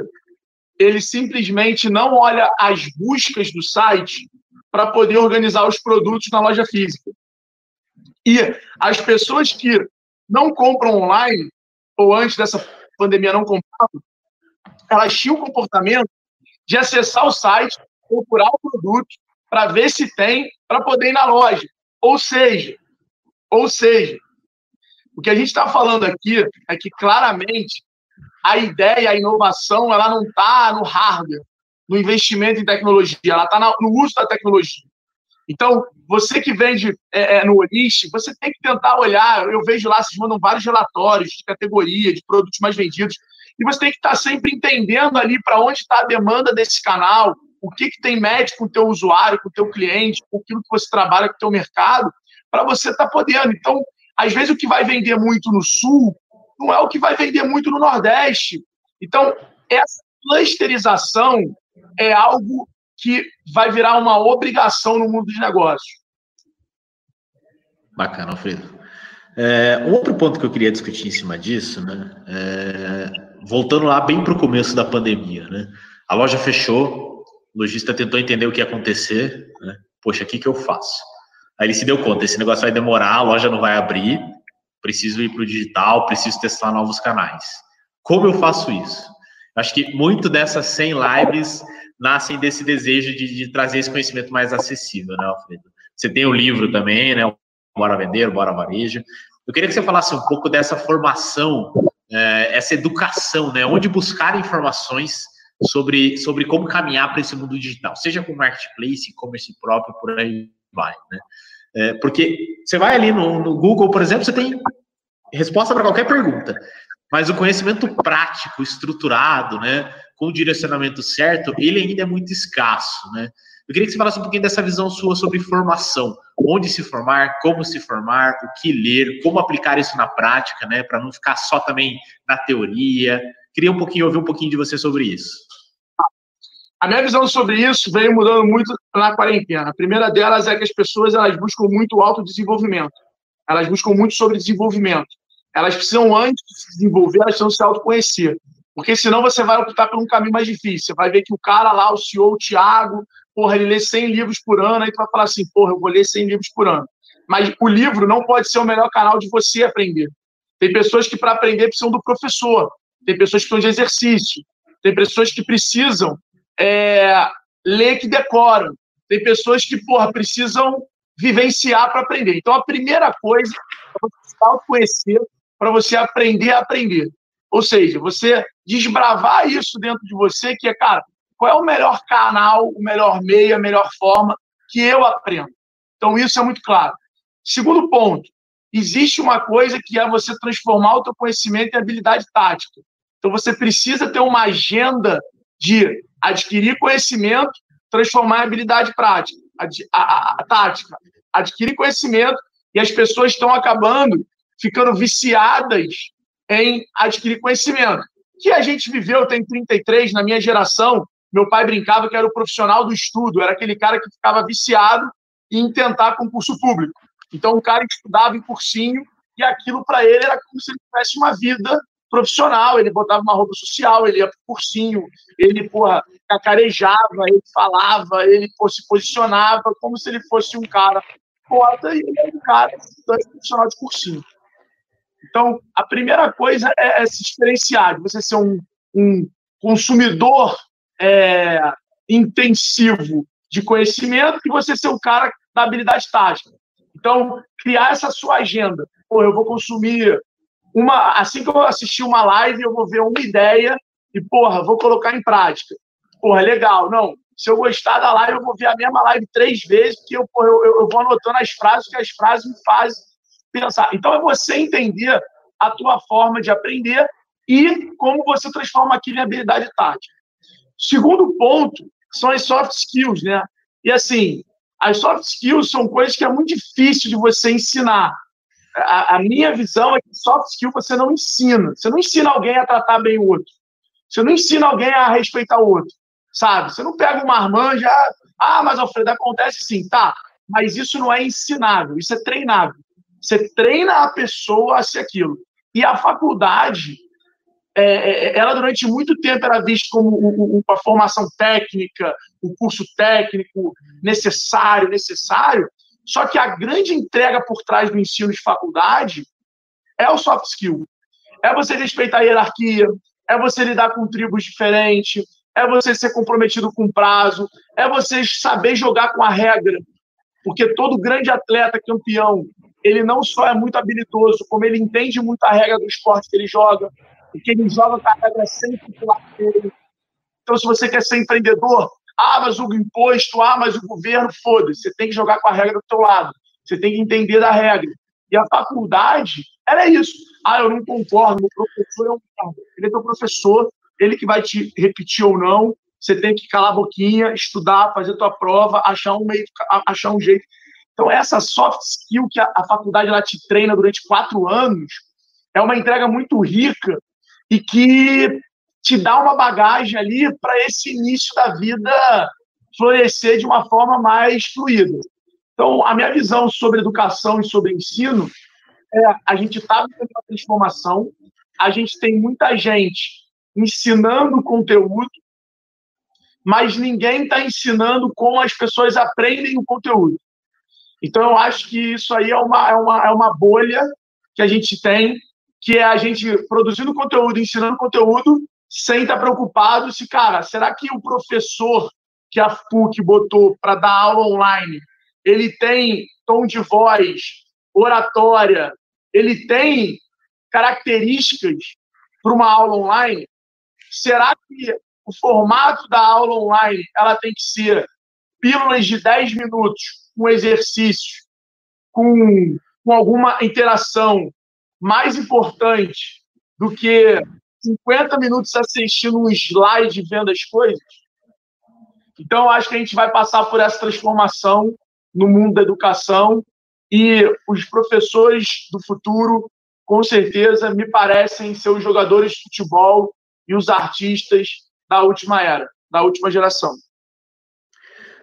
[0.77, 4.29] ele simplesmente não olha as buscas do site
[4.71, 7.11] para poder organizar os produtos na loja física.
[8.25, 8.39] E
[8.79, 9.79] as pessoas que
[10.29, 11.49] não compram online,
[11.97, 12.65] ou antes dessa
[12.97, 14.01] pandemia não compravam,
[14.89, 16.09] elas tinham o comportamento
[16.67, 19.07] de acessar o site, procurar o produto,
[19.49, 21.67] para ver se tem, para poder ir na loja.
[22.01, 22.75] Ou seja,
[23.49, 24.17] ou seja,
[25.15, 27.83] o que a gente está falando aqui é que claramente
[28.43, 31.41] a ideia, a inovação, ela não está no hardware,
[31.87, 34.83] no investimento em tecnologia, ela está no uso da tecnologia.
[35.47, 39.47] Então, você que vende é, é, no Olist, você tem que tentar olhar.
[39.47, 43.15] Eu vejo lá, vocês mandam vários relatórios de categoria, de produtos mais vendidos.
[43.59, 47.35] E você tem que estar sempre entendendo ali para onde está a demanda desse canal,
[47.61, 50.61] o que, que tem médio com o teu usuário, com o teu cliente, com aquilo
[50.61, 52.11] que você trabalha com o teu mercado,
[52.51, 53.51] para você estar tá podendo.
[53.51, 53.81] Então,
[54.17, 56.15] às vezes o que vai vender muito no Sul
[56.59, 58.63] não é o que vai vender muito no Nordeste.
[59.01, 59.35] Então,
[59.69, 61.39] essa clusterização
[61.99, 66.05] é algo que vai virar uma obrigação no mundo dos negócios.
[67.95, 68.75] Bacana, Alfredo.
[69.37, 72.23] É, um outro ponto que eu queria discutir em cima disso, né?
[72.27, 73.11] É,
[73.45, 75.67] voltando lá bem para o começo da pandemia, né?
[76.07, 79.75] A loja fechou, o lojista tentou entender o que ia acontecer, né?
[80.01, 81.03] Poxa, o que, que eu faço?
[81.59, 84.19] Aí ele se deu conta, esse negócio vai demorar, a loja não vai abrir,
[84.81, 87.43] preciso ir para o digital, preciso testar novos canais.
[88.03, 89.09] Como eu faço isso?
[89.55, 91.63] Acho que muito dessas 100 lives
[91.99, 95.63] nascem desse desejo de, de trazer esse conhecimento mais acessível, né, Alfredo?
[95.95, 97.21] Você tem o livro também, né?
[97.77, 99.03] Bora Vender, Bora Varejo.
[99.47, 101.73] Eu queria que você falasse um pouco dessa formação
[102.11, 103.65] é, essa educação, né?
[103.65, 105.25] Onde buscar informações
[105.63, 110.49] sobre, sobre como caminhar para esse mundo digital, seja com marketplace, e-commerce próprio, por aí
[110.73, 111.19] vai, né?
[111.77, 114.59] É, porque você vai ali no, no Google, por exemplo, você tem
[115.33, 116.57] resposta para qualquer pergunta,
[117.11, 123.11] mas o conhecimento prático, estruturado, né, com o direcionamento certo, ele ainda é muito escasso,
[123.11, 123.29] né?
[123.67, 126.15] Eu queria que você falasse um pouquinho dessa visão sua sobre formação.
[126.37, 130.83] Onde se formar, como se formar, o que ler, como aplicar isso na prática, né?
[130.83, 133.19] Para não ficar só também na teoria.
[133.55, 135.33] Queria um pouquinho ouvir um pouquinho de você sobre isso.
[136.79, 139.69] A minha visão sobre isso veio mudando muito na quarentena.
[139.69, 142.93] A primeira delas é que as pessoas elas buscam muito autodesenvolvimento.
[143.49, 145.07] Elas buscam muito sobre desenvolvimento.
[145.55, 148.37] Elas precisam, antes de se desenvolver, elas precisam se autoconhecer.
[148.75, 150.87] Porque senão você vai optar por um caminho mais difícil.
[150.87, 154.07] Você vai ver que o cara lá, o CEO, o Thiago, porra, ele lê 100
[154.07, 156.67] livros por ano, aí tu vai falar assim, porra, eu vou ler 100 livros por
[156.67, 156.85] ano.
[157.27, 160.09] Mas o livro não pode ser o melhor canal de você aprender.
[160.59, 162.69] Tem pessoas que, para aprender, precisam do professor.
[163.05, 164.43] Tem pessoas que precisam de exercício.
[164.83, 166.17] Tem pessoas que precisam
[166.59, 167.29] é,
[167.65, 168.73] ler que decoram.
[169.07, 170.83] Tem pessoas que, porra, precisam
[171.17, 172.37] vivenciar para aprender.
[172.37, 175.21] Então, a primeira coisa é você se autoconhecer
[175.57, 177.09] para você aprender a aprender.
[177.51, 181.03] Ou seja, você desbravar isso dentro de você, que é, cara,
[181.37, 184.35] qual é o melhor canal, o melhor meio, a melhor forma
[184.69, 185.49] que eu aprendo.
[185.97, 186.93] Então, isso é muito claro.
[187.43, 188.29] Segundo ponto,
[188.73, 192.81] existe uma coisa que é você transformar o teu conhecimento em habilidade tática.
[193.19, 195.19] Então, você precisa ter uma agenda
[195.59, 197.51] de adquirir conhecimento,
[197.89, 200.97] transformar em habilidade prática, a, a, a tática,
[201.31, 202.37] adquirir conhecimento
[202.73, 204.25] e as pessoas estão acabando
[204.59, 205.87] ficando viciadas
[206.49, 208.03] em adquirir conhecimento.
[208.39, 212.33] Que a gente viveu, tem 33, na minha geração, meu pai brincava que era o
[212.33, 215.09] profissional do estudo, era aquele cara que ficava viciado
[215.51, 216.99] em tentar concurso público.
[217.33, 219.03] Então, o cara estudava em cursinho
[219.37, 222.79] e aquilo para ele era como se ele tivesse uma vida profissional.
[222.79, 225.05] Ele botava uma roupa social, ele ia para cursinho,
[225.37, 231.03] ele, porra, cacarejava, ele falava, ele pô, se posicionava como se ele fosse um cara
[231.47, 232.71] foda e ele era um cara
[233.05, 234.23] profissional de cursinho.
[235.29, 238.59] Então, a primeira coisa é, é se diferenciar, de você ser um,
[238.93, 239.27] um
[239.61, 240.55] consumidor
[240.99, 241.59] é,
[242.07, 246.51] intensivo de conhecimento e você ser um cara da habilidade tática.
[246.95, 248.87] Então, criar essa sua agenda.
[249.09, 250.19] Pô, eu vou consumir
[250.73, 251.13] uma.
[251.19, 253.77] Assim que eu assistir uma live, eu vou ver uma ideia
[254.13, 255.75] e, porra, vou colocar em prática.
[256.21, 256.89] Porra, legal.
[256.89, 260.17] Não, se eu gostar da live, eu vou ver a mesma live três vezes, porque
[260.17, 263.03] eu, eu, eu vou anotando as frases, que as frases me fazem
[263.59, 263.89] pensar.
[263.93, 265.21] Então, é você entender
[265.59, 267.07] a tua forma de aprender
[267.47, 270.13] e como você transforma aquilo em habilidade tática.
[270.77, 273.41] Segundo ponto são as soft skills, né?
[273.83, 274.43] E assim,
[274.81, 278.13] as soft skills são coisas que é muito difícil de você ensinar.
[278.75, 281.73] A, a, minha visão é que soft skill você não ensina.
[281.75, 283.51] Você não ensina alguém a tratar bem o outro.
[284.09, 285.91] Você não ensina alguém a respeitar o outro,
[286.33, 286.73] sabe?
[286.73, 287.89] Você não pega uma marmanja,
[288.39, 290.13] ah, mas Alfredo, acontece sim, tá.
[290.47, 292.75] Mas isso não é ensinável, isso é treinável.
[293.25, 295.37] Você treina a pessoa a ser aquilo.
[295.73, 296.95] E a faculdade,
[297.75, 303.73] é, é, ela durante muito tempo era vista como uma formação técnica, um curso técnico
[304.03, 305.67] necessário, necessário.
[306.05, 309.25] Só que a grande entrega por trás do ensino de faculdade
[309.99, 310.87] é o soft skill.
[311.43, 312.87] É você respeitar a hierarquia,
[313.27, 315.23] é você lidar com tribos diferentes,
[315.55, 319.79] é você ser comprometido com prazo, é você saber jogar com a regra.
[320.43, 322.45] Porque todo grande atleta campeão,
[322.85, 326.37] ele não só é muito habilidoso, como ele entende muito a regra do esporte que
[326.37, 326.91] ele joga,
[327.31, 329.73] porque ele joga com a regra sempre do lado dele.
[330.43, 334.83] Então, se você quer ser empreendedor, ah, mas o imposto, ah, mas o governo, foda-se.
[334.83, 336.31] Você tem que jogar com a regra do teu lado.
[336.63, 337.89] Você tem que entender da regra.
[338.31, 340.13] E a faculdade era isso.
[340.45, 343.69] Ah, eu não concordo, o professor é um Ele é teu professor,
[343.99, 345.75] ele que vai te repetir ou não.
[345.99, 349.43] Você tem que calar a boquinha, estudar, fazer tua prova, achar um meio,
[349.87, 350.45] achar um jeito.
[350.95, 354.91] Então, essa soft skill que a, a faculdade ela te treina durante quatro anos
[355.53, 356.97] é uma entrega muito rica
[357.51, 358.39] e que
[358.81, 362.29] te dá uma bagagem ali para esse início da vida
[362.77, 364.97] florescer de uma forma mais fluida.
[365.53, 368.29] Então, a minha visão sobre educação e sobre ensino
[368.93, 371.11] é a gente está vivendo uma transformação,
[371.59, 375.09] a gente tem muita gente ensinando conteúdo,
[376.43, 380.17] mas ninguém está ensinando como as pessoas aprendem o conteúdo.
[381.01, 383.81] Então, eu acho que isso aí é uma, é uma, é uma bolha
[384.33, 385.17] que a gente tem,
[385.61, 390.91] que é a gente produzindo conteúdo, ensinando conteúdo, sem estar preocupado se, cara, será que
[390.91, 391.89] o professor
[392.29, 394.79] que a FUC botou para dar aula online,
[395.23, 397.21] ele tem tom de voz,
[397.73, 398.73] oratória,
[399.13, 399.97] ele tem
[400.51, 401.55] características
[402.21, 403.27] para uma aula online?
[403.89, 407.87] Será que o formato da aula online ela tem que ser
[408.41, 411.23] pílulas de 10 minutos com exercício,
[411.91, 414.31] com, com alguma interação
[414.79, 416.23] mais importante
[416.57, 417.21] do que
[417.61, 420.79] 50 minutos assistindo um slide vendo as coisas?
[422.19, 424.73] Então, acho que a gente vai passar por essa transformação
[425.13, 426.43] no mundo da educação
[426.91, 429.49] e os professores do futuro,
[429.85, 433.13] com certeza, me parecem ser os jogadores de futebol
[433.47, 434.47] e os artistas
[434.89, 436.73] da última era, da última geração.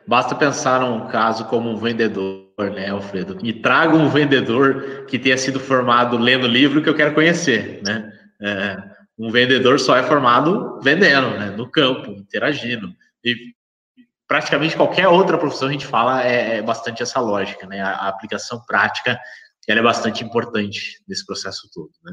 [0.07, 3.37] Basta pensar num caso como um vendedor, né, Alfredo?
[3.43, 8.13] Me traga um vendedor que tenha sido formado lendo livro que eu quero conhecer, né?
[8.41, 8.77] É,
[9.19, 12.93] um vendedor só é formado vendendo, né, no campo, interagindo.
[13.25, 13.55] E
[14.27, 17.81] praticamente qualquer outra profissão a gente fala é, é bastante essa lógica, né?
[17.81, 19.21] A, a, aplicação prática
[19.69, 22.13] ela é bastante importante nesse processo todo, né?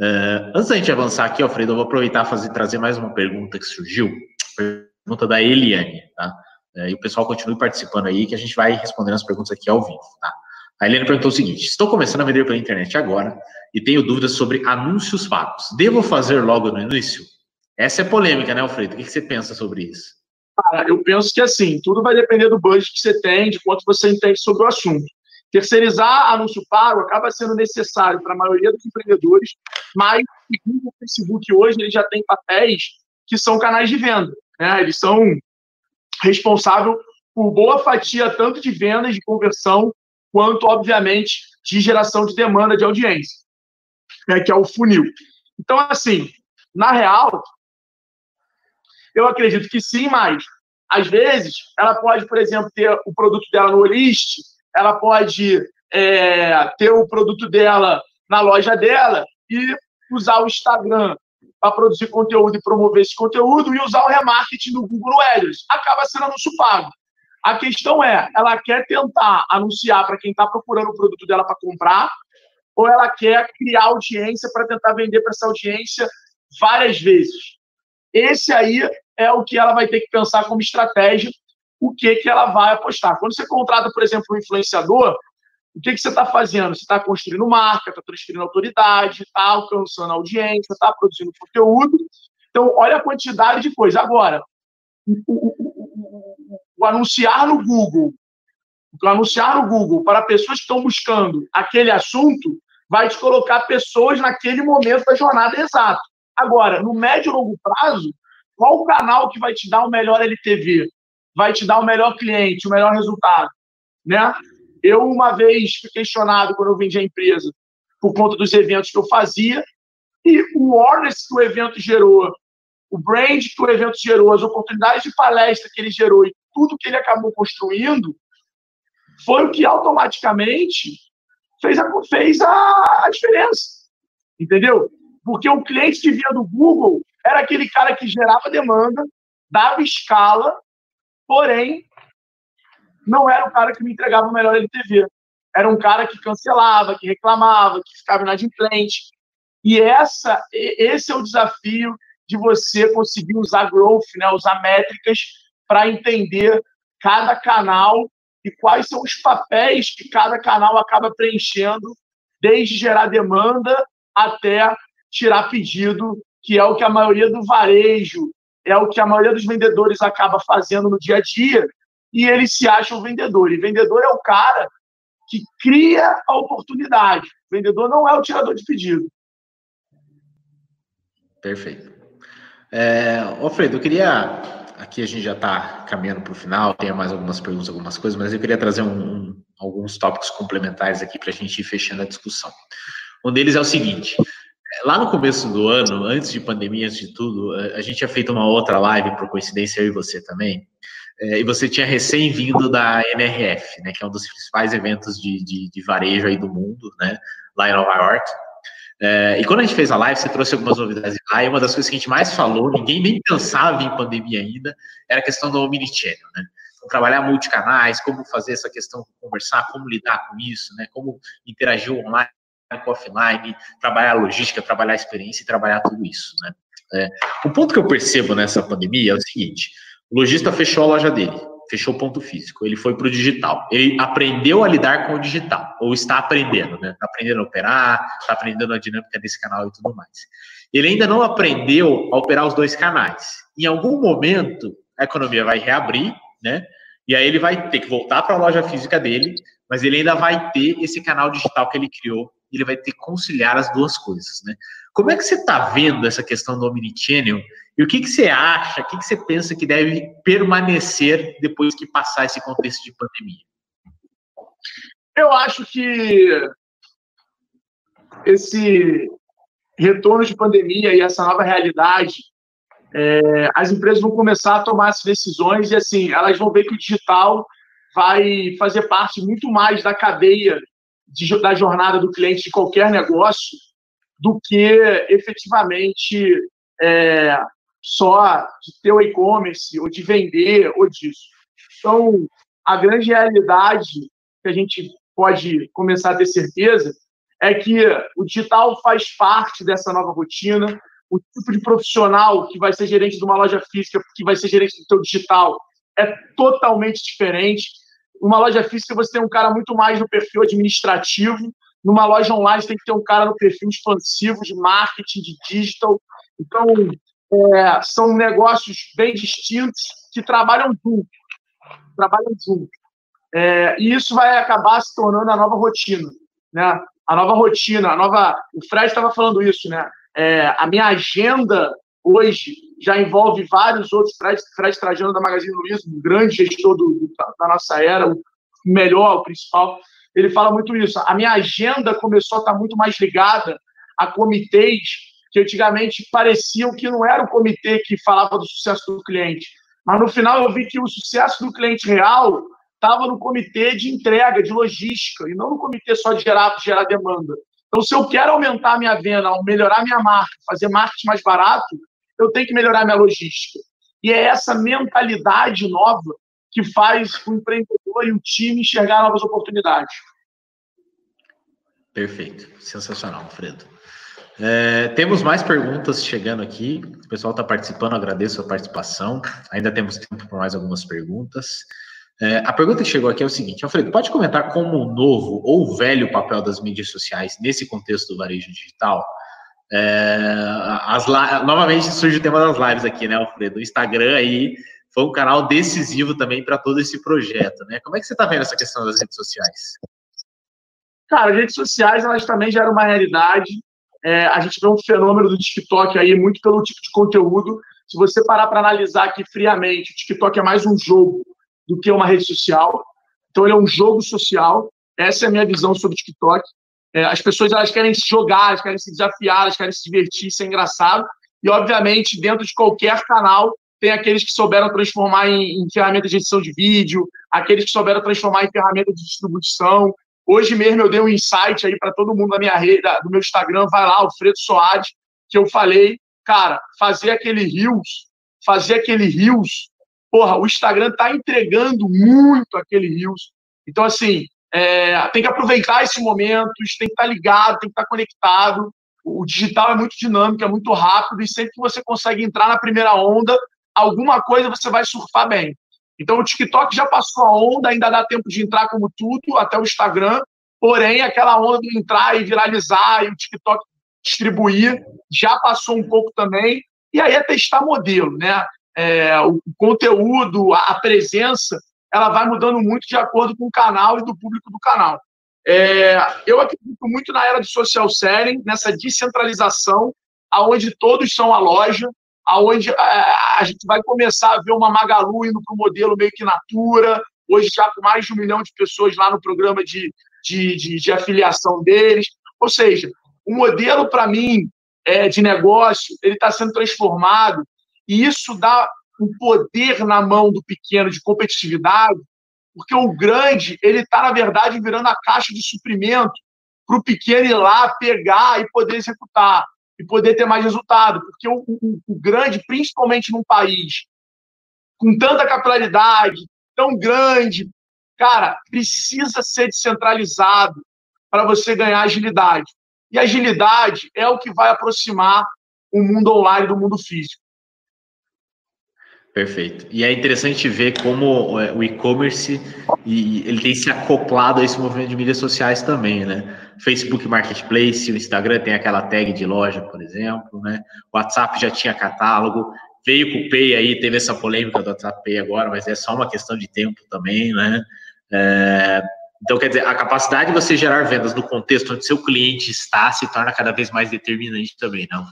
[0.00, 3.58] Uh, antes da gente avançar aqui, Alfredo, eu vou aproveitar e trazer mais uma pergunta
[3.58, 4.10] que surgiu,
[4.56, 6.32] pergunta da Eliane, tá?
[6.76, 9.68] É, e o pessoal continue participando aí, que a gente vai respondendo as perguntas aqui
[9.68, 10.32] ao vivo, tá?
[10.80, 13.38] A Helena perguntou o seguinte: estou começando a vender pela internet agora
[13.72, 15.64] e tenho dúvidas sobre anúncios pagos.
[15.76, 17.22] Devo fazer logo no início?
[17.78, 18.94] Essa é polêmica, né, Alfredo?
[18.94, 20.14] O que você pensa sobre isso?
[20.56, 23.82] Cara, eu penso que assim, tudo vai depender do budget que você tem, de quanto
[23.86, 25.04] você entende sobre o assunto.
[25.50, 29.50] Terceirizar anúncio pago acaba sendo necessário para a maioria dos empreendedores,
[29.94, 30.22] mas
[30.66, 32.82] o Facebook hoje, ele já tem papéis
[33.26, 34.32] que são canais de venda.
[34.58, 34.80] Né?
[34.80, 35.22] Eles são
[36.22, 36.96] responsáveis
[37.34, 39.92] por boa fatia tanto de vendas, de conversão,
[40.30, 43.36] quanto, obviamente, de geração de demanda de audiência,
[44.28, 44.40] né?
[44.40, 45.04] que é o funil.
[45.58, 46.30] Então, assim,
[46.74, 47.42] na real,
[49.14, 50.44] eu acredito que sim, mas
[50.90, 54.40] às vezes ela pode, por exemplo, ter o produto dela no Olist,
[54.74, 55.60] ela pode
[55.92, 59.76] é, ter o produto dela na loja dela e
[60.10, 61.16] usar o Instagram
[61.62, 65.64] para produzir conteúdo e promover esse conteúdo e usar o remarketing do Google AdWords.
[65.70, 66.90] Acaba sendo anúncio pago.
[67.44, 71.54] A questão é, ela quer tentar anunciar para quem está procurando o produto dela para
[71.60, 72.10] comprar
[72.74, 76.08] ou ela quer criar audiência para tentar vender para essa audiência
[76.60, 77.56] várias vezes.
[78.12, 78.82] Esse aí
[79.16, 81.30] é o que ela vai ter que pensar como estratégia,
[81.80, 83.18] o que, que ela vai apostar.
[83.20, 85.16] Quando você contrata, por exemplo, um influenciador,
[85.74, 86.74] o que, que você está fazendo?
[86.74, 91.96] Você está construindo marca, está transferindo autoridade, está alcançando audiência, está produzindo conteúdo.
[92.50, 94.00] Então, olha a quantidade de coisa.
[94.00, 94.42] Agora,
[95.06, 98.12] o, o, o, o anunciar no Google,
[99.02, 102.58] o anunciar no Google para pessoas que estão buscando aquele assunto,
[102.88, 106.00] vai te colocar pessoas naquele momento da jornada exata.
[106.36, 108.12] Agora, no médio e longo prazo,
[108.54, 110.86] qual o canal que vai te dar o melhor LTV?
[111.34, 113.48] Vai te dar o melhor cliente, o melhor resultado?
[114.04, 114.34] Né?
[114.82, 117.52] Eu, uma vez, fui questionado quando eu vendi a empresa
[118.00, 119.64] por conta dos eventos que eu fazia,
[120.24, 122.34] e o awareness que o evento gerou,
[122.90, 126.76] o brand que o evento gerou, as oportunidades de palestra que ele gerou e tudo
[126.78, 128.14] que ele acabou construindo,
[129.24, 130.98] foi o que automaticamente
[131.60, 133.82] fez a, fez a, a diferença.
[134.38, 134.90] Entendeu?
[135.24, 139.04] Porque o cliente que vinha do Google era aquele cara que gerava demanda,
[139.48, 140.58] dava escala,
[141.26, 141.84] porém
[143.06, 145.06] não era o cara que me entregava o melhor LTV.
[145.54, 149.10] Era um cara que cancelava, que reclamava, que ficava inadimplente.
[149.64, 151.94] E essa, esse é o desafio
[152.28, 155.18] de você conseguir usar growth, né, usar métricas
[155.68, 156.62] para entender
[157.00, 158.10] cada canal
[158.44, 161.94] e quais são os papéis que cada canal acaba preenchendo,
[162.40, 164.74] desde gerar demanda até
[165.10, 168.32] tirar pedido, que é o que a maioria do varejo,
[168.64, 171.66] é o que a maioria dos vendedores acaba fazendo no dia a dia,
[172.12, 173.52] e eles se acham vendedor.
[173.52, 174.68] E vendedor é o cara
[175.28, 177.26] que cria a oportunidade.
[177.50, 179.08] O vendedor não é o tirador de pedido.
[181.40, 181.90] Perfeito.
[182.70, 184.60] É, ô Fredo, eu queria.
[184.78, 188.18] Aqui a gente já está caminhando para o final, tem mais algumas perguntas, algumas coisas,
[188.18, 192.02] mas eu queria trazer um, um, alguns tópicos complementares aqui para a gente ir fechando
[192.02, 192.50] a discussão.
[193.24, 194.16] Um deles é o seguinte:
[194.84, 198.32] Lá no começo do ano, antes de pandemia, antes de tudo, a gente tinha feito
[198.32, 200.66] uma outra live, por coincidência, eu e você também.
[201.22, 205.42] É, e você tinha recém-vindo da NRF, né, que é um dos principais eventos de,
[205.44, 207.16] de, de, varejo aí do mundo, né,
[207.56, 208.28] lá em Nova York.
[209.00, 211.60] É, e quando a gente fez a live, você trouxe algumas novidades lá, e uma
[211.60, 214.74] das coisas que a gente mais falou, ninguém nem pensava em pandemia ainda,
[215.08, 216.42] era a questão do omnichannel, né?
[216.76, 220.88] Então, trabalhar multicanais, como fazer essa questão, conversar, como lidar com isso, né?
[220.92, 222.30] Como interagir online
[222.84, 226.52] com offline, trabalhar logística, trabalhar experiência e trabalhar tudo isso, né?
[226.94, 227.08] É,
[227.44, 229.70] o ponto que eu percebo nessa pandemia é o seguinte:
[230.12, 231.32] o lojista fechou a loja dele,
[231.70, 235.18] fechou o ponto físico, ele foi para o digital, ele aprendeu a lidar com o
[235.18, 236.90] digital, ou está aprendendo, né?
[236.90, 240.10] Está aprendendo a operar, está aprendendo a dinâmica desse canal e tudo mais.
[240.70, 243.36] Ele ainda não aprendeu a operar os dois canais.
[243.58, 246.62] Em algum momento, a economia vai reabrir, né?
[247.08, 249.34] E aí ele vai ter que voltar para a loja física dele,
[249.68, 252.98] mas ele ainda vai ter esse canal digital que ele criou ele vai ter que
[252.98, 254.54] conciliar as duas coisas, né?
[254.92, 257.40] Como é que você está vendo essa questão do omnichannel
[257.76, 261.74] e o que, que você acha, o que, que você pensa que deve permanecer depois
[261.74, 263.40] que passar esse contexto de pandemia?
[265.16, 266.50] Eu acho que
[268.26, 269.10] esse
[269.78, 272.14] retorno de pandemia e essa nova realidade,
[272.94, 276.74] é, as empresas vão começar a tomar essas decisões e assim elas vão ver que
[276.74, 277.46] o digital
[277.94, 280.60] vai fazer parte muito mais da cadeia
[281.12, 283.58] de, da jornada do cliente de qualquer negócio
[284.18, 284.56] do que
[285.08, 286.40] efetivamente
[286.80, 287.38] é,
[287.82, 291.22] só de ter o e-commerce, ou de vender, ou disso.
[291.78, 292.26] Então,
[292.64, 294.08] a grande realidade
[294.42, 296.94] que a gente pode começar a ter certeza
[297.42, 297.84] é que
[298.16, 300.80] o digital faz parte dessa nova rotina.
[301.10, 304.48] O tipo de profissional que vai ser gerente de uma loja física, que vai ser
[304.48, 305.58] gerente do seu digital,
[305.98, 307.68] é totalmente diferente.
[308.22, 311.52] Numa loja física, você tem um cara muito mais no perfil administrativo.
[311.84, 315.36] Numa loja online, você tem que ter um cara no perfil expansivo de marketing, de
[315.48, 316.00] digital.
[316.40, 316.64] Então,
[317.56, 321.08] é, são negócios bem distintos que trabalham junto.
[321.96, 322.70] Trabalham junto.
[323.34, 326.08] É, e isso vai acabar se tornando a nova rotina.
[326.52, 326.80] Né?
[327.08, 328.36] A nova rotina, a nova.
[328.54, 329.90] O Fred estava falando isso, né?
[330.14, 335.88] É, a minha agenda hoje já envolve vários outros, Fred, Fred Trajano da Magazine Luiza,
[335.88, 338.20] um grande gestor do, da nossa era, o
[338.64, 339.78] melhor, o principal,
[340.14, 340.98] ele fala muito isso.
[341.06, 343.58] A minha agenda começou a estar muito mais ligada
[343.98, 344.80] a comitês
[345.30, 349.46] que antigamente pareciam que não era o comitê que falava do sucesso do cliente.
[349.84, 352.42] Mas no final eu vi que o sucesso do cliente real
[352.74, 356.64] estava no comitê de entrega, de logística, e não no comitê só de gerar, de
[356.64, 357.34] gerar demanda.
[357.68, 361.78] Então, se eu quero aumentar minha venda, melhorar minha marca, fazer marketing mais barato,
[362.18, 363.58] eu tenho que melhorar minha logística.
[364.02, 366.14] E é essa mentalidade nova
[366.50, 369.94] que faz o empreendedor e o time enxergar novas oportunidades.
[371.94, 372.48] Perfeito.
[372.60, 373.64] Sensacional, Alfredo.
[374.40, 376.80] É, temos mais perguntas chegando aqui.
[377.04, 379.20] O pessoal está participando, agradeço a participação.
[379.52, 381.58] Ainda temos tempo para mais algumas perguntas.
[382.20, 385.42] É, a pergunta que chegou aqui é o seguinte: Alfredo, pode comentar como o novo
[385.44, 389.04] ou velho papel das mídias sociais nesse contexto do varejo digital?
[389.74, 390.18] É,
[390.86, 393.56] as, novamente surge o tema das lives aqui, né, Alfredo?
[393.56, 394.54] O Instagram aí
[394.92, 397.80] foi um canal decisivo também para todo esse projeto, né?
[397.80, 399.72] Como é que você está vendo essa questão das redes sociais?
[401.08, 403.50] Cara, as redes sociais elas também já eram uma realidade.
[404.04, 407.58] É, a gente vê um fenômeno do TikTok aí muito pelo tipo de conteúdo.
[407.88, 411.24] Se você parar para analisar aqui friamente, o TikTok é mais um jogo
[411.66, 412.84] do que uma rede social.
[413.30, 414.70] Então ele é um jogo social.
[414.98, 416.42] Essa é a minha visão sobre o TikTok.
[416.94, 420.30] É, as pessoas elas querem se jogar, elas querem se desafiar, elas querem se divertir,
[420.30, 421.06] ser engraçado.
[421.42, 426.40] E obviamente dentro de qualquer canal tem aqueles que souberam transformar em, em de edição
[426.40, 429.92] de vídeo, aqueles que souberam transformar em ferramenta de distribuição,
[430.26, 433.20] Hoje mesmo eu dei um insight aí para todo mundo na minha rede, do meu
[433.20, 434.88] Instagram, vai lá, Alfredo Soares,
[435.28, 438.06] que eu falei, cara, fazer aquele Rios,
[438.44, 439.68] fazer aquele Rios,
[440.10, 443.32] porra, o Instagram tá entregando muito aquele Rios.
[443.66, 447.72] Então, assim, é, tem que aproveitar esse momento, tem que estar tá ligado, tem que
[447.72, 448.74] estar tá conectado.
[449.04, 452.58] O digital é muito dinâmico, é muito rápido, e sempre que você consegue entrar na
[452.58, 453.36] primeira onda,
[453.74, 455.56] alguma coisa você vai surfar bem.
[455.98, 459.58] Então, o TikTok já passou a onda, ainda dá tempo de entrar como tudo, até
[459.58, 460.20] o Instagram,
[460.60, 463.64] porém, aquela onda de entrar e viralizar e o TikTok
[464.04, 468.44] distribuir já passou um pouco também, e aí é testar modelo, né?
[468.76, 471.58] É, o conteúdo, a presença,
[471.92, 475.00] ela vai mudando muito de acordo com o canal e do público do canal.
[475.46, 479.92] É, eu acredito muito na era do social selling, nessa descentralização,
[480.30, 481.88] aonde todos são a loja,
[482.24, 485.96] aonde a, é, a gente vai começar a ver uma Magalu indo para o modelo
[485.96, 489.64] meio que Natura, hoje já com mais de um milhão de pessoas lá no programa
[489.64, 489.92] de,
[490.24, 492.06] de, de, de afiliação deles.
[492.40, 492.90] Ou seja,
[493.26, 494.48] o modelo, para mim,
[494.84, 497.42] é, de negócio, ele está sendo transformado
[497.88, 498.68] e isso dá
[499.00, 501.98] um poder na mão do pequeno de competitividade,
[502.54, 506.12] porque o grande, ele está, na verdade, virando a caixa de suprimento
[506.66, 509.44] para o pequeno ir lá, pegar e poder executar
[509.78, 511.00] e poder ter mais resultado.
[511.00, 513.86] Porque o, o, o grande, principalmente num país
[514.76, 516.26] com tanta capilaridade,
[516.56, 517.48] tão grande,
[517.96, 520.60] cara, precisa ser descentralizado
[521.08, 522.50] para você ganhar agilidade.
[522.90, 525.24] E agilidade é o que vai aproximar
[525.70, 527.21] o mundo online do mundo físico.
[529.14, 529.66] Perfeito.
[529.70, 532.40] E é interessante ver como é, o e-commerce
[532.86, 536.34] ele tem se acoplado a esse movimento de mídias sociais também, né?
[536.58, 540.62] Facebook Marketplace, o Instagram tem aquela tag de loja, por exemplo, né?
[540.90, 542.52] O WhatsApp já tinha catálogo,
[542.86, 545.94] veio com o Pay aí, teve essa polêmica do WhatsApp Pay agora, mas é só
[545.94, 547.62] uma questão de tempo também, né?
[548.10, 548.82] É,
[549.22, 552.90] então, quer dizer, a capacidade de você gerar vendas no contexto onde seu cliente está
[552.90, 555.04] se torna cada vez mais determinante também, não?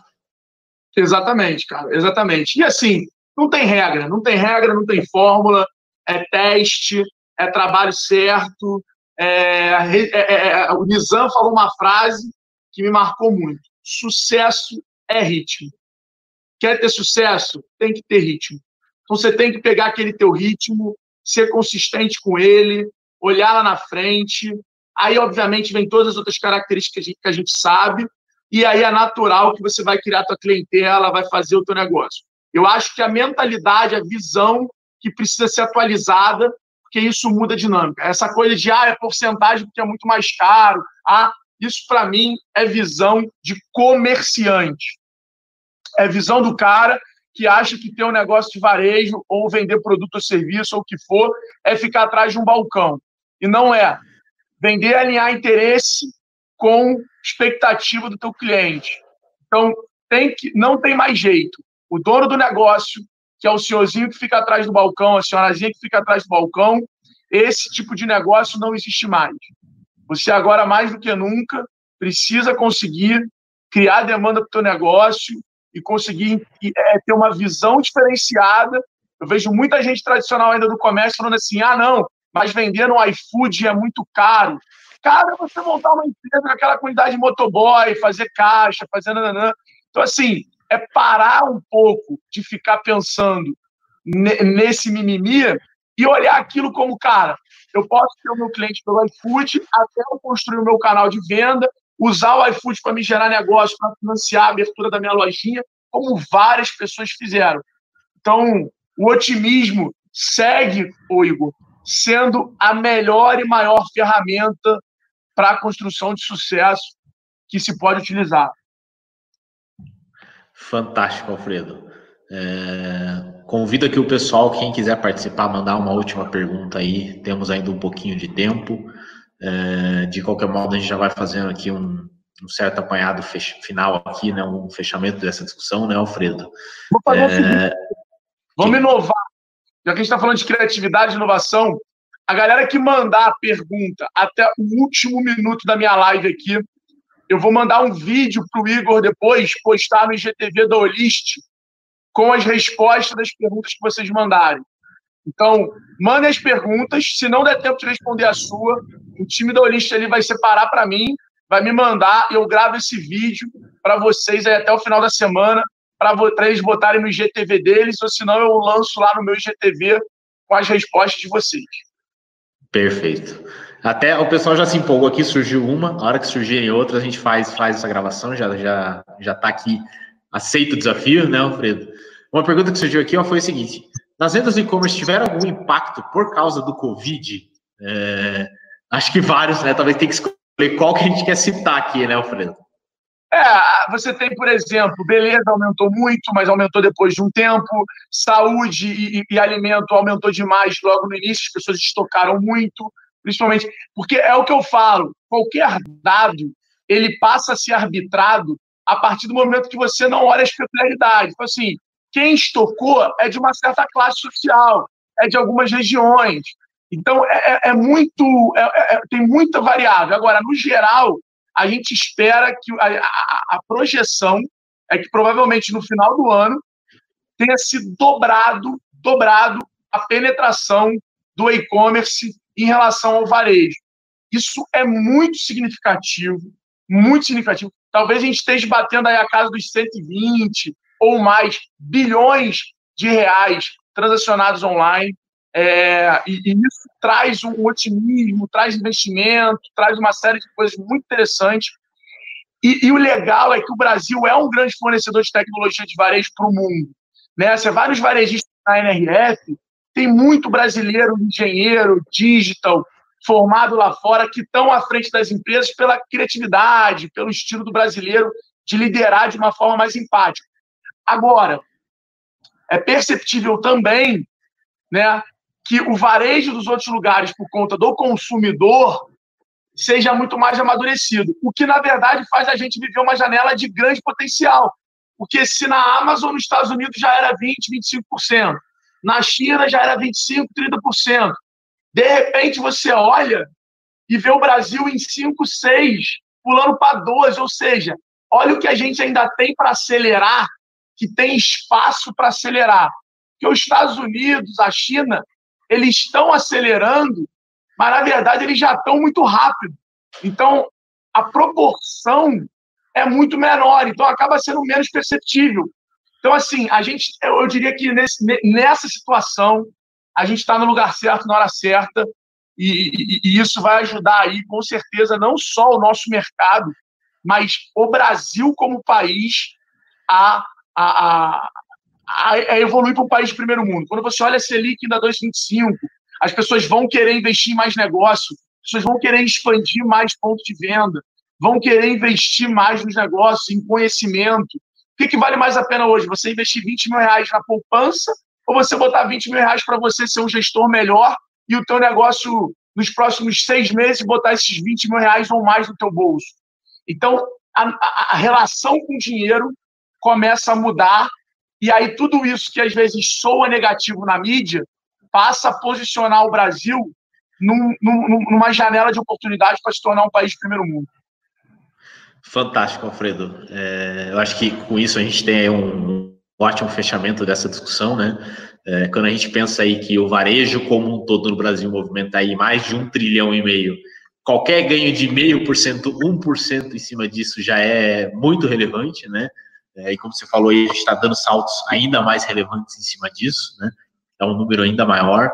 [0.97, 2.59] Exatamente, cara, exatamente.
[2.59, 3.07] E assim,
[3.41, 5.67] não tem regra, não tem regra, não tem fórmula,
[6.07, 7.03] é teste,
[7.39, 8.85] é trabalho certo.
[9.19, 12.31] É, é, é, é, o Nizam falou uma frase
[12.71, 15.71] que me marcou muito: sucesso é ritmo.
[16.59, 17.65] Quer ter sucesso?
[17.79, 18.61] Tem que ter ritmo.
[19.05, 23.77] Então você tem que pegar aquele teu ritmo, ser consistente com ele, olhar lá na
[23.79, 24.55] frente.
[24.97, 28.07] Aí, obviamente, vem todas as outras características que a gente sabe,
[28.53, 31.75] e aí é natural que você vai criar a tua clientela, vai fazer o teu
[31.75, 32.23] negócio.
[32.53, 34.69] Eu acho que a mentalidade, a visão
[35.01, 38.03] que precisa ser atualizada, porque isso muda a dinâmica.
[38.03, 40.83] Essa coisa de, ah, é porcentagem porque é muito mais caro.
[41.07, 44.99] Ah, isso para mim é visão de comerciante.
[45.99, 47.01] É visão do cara
[47.33, 50.85] que acha que ter um negócio de varejo ou vender produto ou serviço ou o
[50.85, 51.33] que for
[51.65, 53.01] é ficar atrás de um balcão.
[53.41, 53.99] E não é.
[54.61, 56.07] Vender é alinhar interesse
[56.57, 58.91] com expectativa do teu cliente.
[59.47, 59.73] Então,
[60.09, 63.03] tem que, não tem mais jeito o dono do negócio,
[63.41, 66.29] que é o senhorzinho que fica atrás do balcão, a senhorazinha que fica atrás do
[66.29, 66.81] balcão,
[67.31, 69.35] esse tipo de negócio não existe mais.
[70.09, 71.65] Você agora, mais do que nunca,
[71.99, 73.21] precisa conseguir
[73.71, 75.35] criar demanda para o teu negócio
[75.73, 78.83] e conseguir é, ter uma visão diferenciada.
[79.21, 82.97] Eu vejo muita gente tradicional ainda do comércio falando assim: ah, não, mas vender no
[83.05, 84.59] iFood é muito caro.
[85.03, 89.53] Cara, você montar uma empresa com aquela quantidade de motoboy, fazer caixa, fazer nananã.
[89.89, 93.57] Então, assim, é parar um pouco de ficar pensando
[94.05, 95.43] nesse mimimi
[95.99, 97.37] e olhar aquilo como, cara,
[97.75, 101.19] eu posso ter o meu cliente pelo iFood até eu construir o meu canal de
[101.29, 101.69] venda,
[101.99, 106.21] usar o iFood para me gerar negócio, para financiar a abertura da minha lojinha, como
[106.31, 107.61] várias pessoas fizeram.
[108.19, 111.53] Então, o otimismo segue, ô Igor,
[111.85, 114.79] sendo a melhor e maior ferramenta
[115.35, 116.97] para a construção de sucesso
[117.49, 118.51] que se pode utilizar.
[120.71, 121.91] Fantástico, Alfredo.
[122.31, 127.21] É, convido aqui o pessoal, quem quiser participar, mandar uma última pergunta aí.
[127.23, 128.79] Temos ainda um pouquinho de tempo.
[129.43, 132.09] É, de qualquer modo, a gente já vai fazendo aqui um,
[132.41, 136.49] um certo apanhado final aqui, né, um fechamento dessa discussão, né, Alfredo?
[136.93, 137.27] Vou fazer é...
[137.27, 137.75] o seguinte.
[138.57, 139.25] Vamos inovar.
[139.85, 141.77] Já que a gente está falando de criatividade e inovação,
[142.29, 146.63] a galera que mandar a pergunta até o último minuto da minha live aqui,
[147.31, 151.37] eu vou mandar um vídeo para o Igor depois, postar no IGTV da Olist,
[152.13, 154.61] com as respostas das perguntas que vocês mandarem.
[155.25, 155.71] Então,
[156.01, 157.05] mandem as perguntas.
[157.17, 158.85] Se não der tempo de responder a sua,
[159.17, 161.15] o time da Olist ali vai separar para mim,
[161.49, 163.49] vai me mandar e eu gravo esse vídeo
[163.81, 165.63] para vocês aí até o final da semana,
[165.97, 170.01] para eles botarem no IGTV deles, ou senão eu lanço lá no meu IGTV
[170.49, 171.65] com as respostas de vocês.
[172.73, 173.45] Perfeito.
[173.83, 177.05] Até o pessoal já se empolgou aqui, surgiu uma, a hora que surgirem outras, a
[177.05, 179.81] gente faz, faz essa gravação, já já já está aqui
[180.31, 181.89] aceito o desafio, né, Alfredo?
[182.33, 183.83] Uma pergunta que surgiu aqui ó, foi o seguinte:
[184.19, 187.43] nas vendas do e-commerce tiveram algum impacto por causa do Covid?
[187.83, 188.49] É,
[188.93, 189.73] acho que vários, né?
[189.73, 192.55] Talvez tenha que escolher qual que a gente quer citar aqui, né, Alfredo?
[193.33, 197.65] É, você tem, por exemplo, beleza aumentou muito, mas aumentou depois de um tempo.
[198.11, 202.93] Saúde e, e, alimento aumentou demais logo no início, as pessoas estocaram muito,
[203.23, 205.13] principalmente porque é o que eu falo.
[205.29, 206.53] Qualquer dado
[206.89, 211.33] ele passa a ser arbitrado a partir do momento que você não olha as peculiaridades.
[211.33, 211.77] Então, assim,
[212.11, 214.89] quem estocou é de uma certa classe social,
[215.21, 216.43] é de algumas regiões.
[216.91, 218.53] Então, é, é, é muito.
[218.57, 220.17] É, é, tem muita variável.
[220.17, 221.17] Agora, no geral,
[221.57, 224.41] a gente espera que a, a, a projeção
[224.91, 226.61] é que provavelmente no final do ano
[227.39, 230.91] tenha sido dobrado, dobrado a penetração
[231.37, 233.77] do e-commerce em relação ao varejo.
[234.33, 236.53] Isso é muito significativo,
[236.89, 237.73] muito significativo.
[237.91, 242.59] Talvez a gente esteja batendo aí a casa dos 120 ou mais bilhões
[242.97, 245.15] de reais transacionados online.
[245.53, 251.03] É, e, e, isso traz um otimismo, traz investimento, traz uma série de coisas muito
[251.05, 251.71] interessantes.
[252.63, 255.95] E, e o legal é que o Brasil é um grande fornecedor de tecnologia de
[255.97, 256.91] varejo para o mundo.
[257.37, 257.57] Né?
[257.57, 259.57] Você vai varejistas da NRF,
[259.95, 262.87] tem muito brasileiro, engenheiro, digital,
[263.27, 268.31] formado lá fora, que estão à frente das empresas pela criatividade, pelo estilo do brasileiro
[268.67, 270.47] de liderar de uma forma mais empática.
[271.05, 271.61] Agora,
[272.71, 274.27] é perceptível também
[274.91, 275.23] né,
[275.65, 279.11] que o varejo dos outros lugares, por conta do consumidor,
[279.75, 281.35] seja muito mais amadurecido.
[281.43, 284.73] O que, na verdade, faz a gente viver uma janela de grande potencial.
[285.19, 287.55] Porque se na Amazon, nos Estados Unidos, já era 20%,
[288.19, 288.57] 25%,
[289.03, 291.33] na China já era 25%, 30%,
[291.93, 293.47] de repente você olha
[294.09, 296.05] e vê o Brasil em 5, 6,
[296.43, 297.95] pulando para 12, ou seja,
[298.31, 300.49] olha o que a gente ainda tem para acelerar,
[300.97, 302.91] que tem espaço para acelerar.
[303.33, 305.25] Porque os Estados Unidos, a China,
[305.69, 307.29] eles estão acelerando,
[307.79, 309.75] mas na verdade eles já estão muito rápido.
[310.23, 310.69] Então,
[311.15, 312.47] a proporção
[312.95, 315.71] é muito menor, então acaba sendo menos perceptível.
[316.21, 319.67] Então, assim, a gente, eu diria que nesse, nessa situação,
[320.17, 322.07] a gente está no lugar certo, na hora certa,
[322.57, 326.71] e, e, e, isso vai ajudar aí, com certeza, não só o nosso mercado,
[327.25, 329.55] mas o Brasil como país
[330.11, 330.45] a,
[330.77, 331.49] a,
[332.07, 333.87] a, a evoluir para um país de primeiro mundo.
[333.89, 335.75] Quando você olha a Selic ainda 2,25,
[336.21, 340.43] as pessoas vão querer investir em mais negócio, as pessoas vão querer expandir mais pontos
[340.45, 341.03] de venda,
[341.41, 344.61] vão querer investir mais nos negócios, em conhecimento.
[345.01, 346.07] Que, que vale mais a pena hoje?
[346.09, 348.13] Você investir 20 mil reais na poupança
[348.47, 351.17] ou você botar 20 mil reais para você ser um gestor melhor
[351.49, 355.67] e o teu negócio nos próximos seis meses botar esses 20 mil reais ou mais
[355.67, 356.27] no teu bolso.
[356.87, 357.17] Então,
[357.57, 359.51] a, a, a relação com o dinheiro
[359.99, 361.09] começa a mudar
[361.63, 364.67] e aí tudo isso que às vezes soa negativo na mídia
[365.11, 366.79] passa a posicionar o Brasil
[367.41, 370.87] num, num, numa janela de oportunidade para se tornar um país de primeiro mundo.
[372.25, 373.47] Fantástico, Alfredo.
[373.51, 378.19] É, eu acho que com isso a gente tem um ótimo fechamento dessa discussão, né?
[378.67, 382.19] É, quando a gente pensa aí que o varejo como um todo no Brasil movimenta
[382.19, 383.77] aí mais de um trilhão e meio,
[384.23, 388.47] qualquer ganho de meio por cento, um por cento em cima disso já é muito
[388.47, 389.29] relevante, né?
[389.77, 393.09] É, e como você falou a gente está dando saltos ainda mais relevantes em cima
[393.11, 393.71] disso, né?
[394.21, 395.33] É um número ainda maior.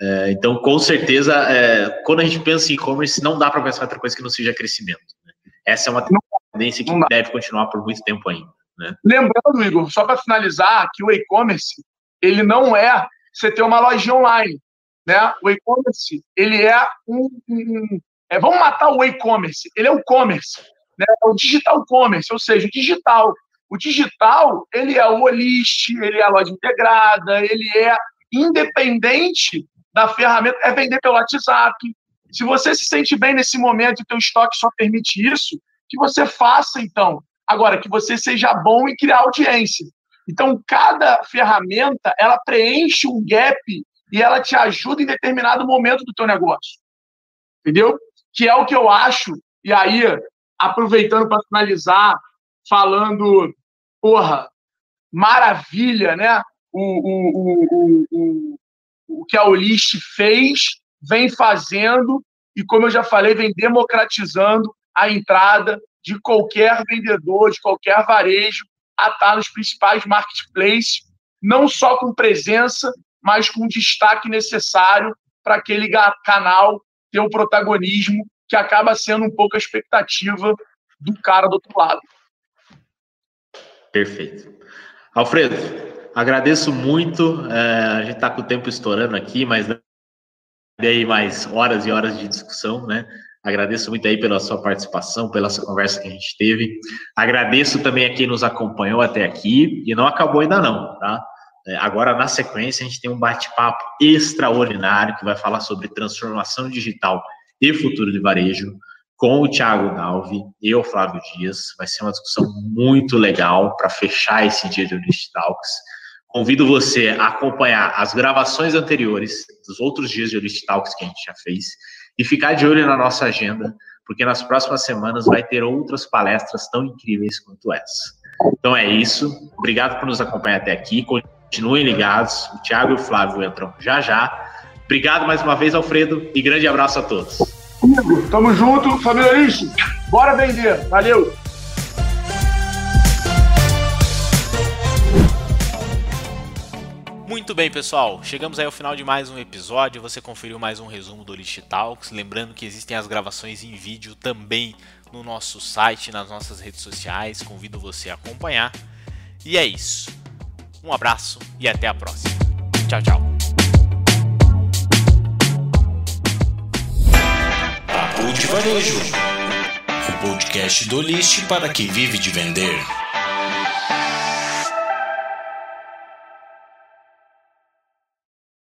[0.00, 3.82] É, então, com certeza, é, quando a gente pensa em e-commerce, não dá para pensar
[3.82, 5.13] outra coisa que não seja crescimento.
[5.66, 6.06] Essa é uma
[6.52, 8.48] tendência que deve continuar por muito tempo ainda.
[8.78, 8.94] Né?
[9.04, 11.82] Lembrando, Igor, só para finalizar, que o e-commerce
[12.20, 14.58] ele não é você ter uma lojinha online,
[15.06, 15.34] né?
[15.42, 18.00] O e-commerce ele é um, um
[18.30, 20.60] é, vamos matar o e-commerce, ele é o commerce,
[20.98, 21.04] né?
[21.08, 23.32] É o digital commerce, ou seja, o digital.
[23.68, 27.96] O digital ele é o Olist, ele é a loja integrada, ele é
[28.32, 31.76] independente da ferramenta, é vender pelo WhatsApp.
[32.34, 35.56] Se você se sente bem nesse momento e o teu estoque só permite isso,
[35.88, 37.22] que você faça então.
[37.46, 39.86] Agora, que você seja bom em criar audiência.
[40.28, 43.60] Então, cada ferramenta, ela preenche um gap
[44.12, 46.80] e ela te ajuda em determinado momento do teu negócio.
[47.60, 47.96] Entendeu?
[48.32, 49.32] Que é o que eu acho.
[49.62, 50.02] E aí,
[50.58, 52.18] aproveitando para finalizar,
[52.68, 53.54] falando,
[54.00, 54.50] porra,
[55.12, 56.42] maravilha, né?
[56.72, 58.58] O, o, o, o,
[59.06, 62.24] o que a Olist fez, vem fazendo
[62.56, 68.64] e, como eu já falei, vem democratizando a entrada de qualquer vendedor, de qualquer varejo,
[68.98, 71.02] a estar nos principais marketplaces,
[71.42, 72.92] não só com presença,
[73.22, 75.90] mas com destaque necessário para aquele
[76.24, 76.80] canal
[77.10, 80.54] ter o protagonismo que acaba sendo um pouco a expectativa
[81.00, 82.00] do cara do outro lado.
[83.92, 84.52] Perfeito.
[85.14, 85.54] Alfredo,
[86.14, 87.46] agradeço muito.
[87.50, 89.68] É, a gente está com o tempo estourando aqui, mas
[90.80, 93.06] aí mais horas e horas de discussão, né?
[93.42, 96.80] Agradeço muito aí pela sua participação, pela sua conversa que a gente teve.
[97.14, 101.22] Agradeço também a quem nos acompanhou até aqui e não acabou ainda não, tá?
[101.66, 106.68] É, agora, na sequência, a gente tem um bate-papo extraordinário que vai falar sobre transformação
[106.68, 107.22] digital
[107.60, 108.76] e futuro de varejo
[109.16, 111.74] com o Thiago Dalvi e o Flávio Dias.
[111.78, 115.70] Vai ser uma discussão muito legal para fechar esse dia de Unist Talks.
[116.34, 121.06] Convido você a acompanhar as gravações anteriores dos outros dias de Unist Talks que a
[121.06, 121.64] gente já fez
[122.18, 123.72] e ficar de olho na nossa agenda,
[124.04, 128.14] porque nas próximas semanas vai ter outras palestras tão incríveis quanto essa.
[128.58, 129.32] Então é isso.
[129.56, 131.04] Obrigado por nos acompanhar até aqui.
[131.04, 132.50] Continuem ligados.
[132.52, 134.50] O Thiago e o Flávio entram já já.
[134.86, 137.38] Obrigado mais uma vez, Alfredo, e grande abraço a todos.
[138.28, 139.70] Tamo junto, família Lixo.
[140.10, 140.88] Bora vender.
[140.88, 141.43] Valeu!
[147.44, 148.24] Muito bem, pessoal.
[148.24, 150.00] Chegamos aí ao final de mais um episódio.
[150.00, 152.10] Você conferiu mais um resumo do List Talks.
[152.10, 154.74] Lembrando que existem as gravações em vídeo também
[155.12, 157.42] no nosso site, nas nossas redes sociais.
[157.42, 158.72] Convido você a acompanhar.
[159.44, 160.10] E é isso.
[160.82, 162.34] Um abraço e até a próxima.
[162.88, 163.20] Tchau, tchau.
[167.86, 168.98] Papo de Varejo.
[170.08, 173.03] O podcast do List para quem vive de vender.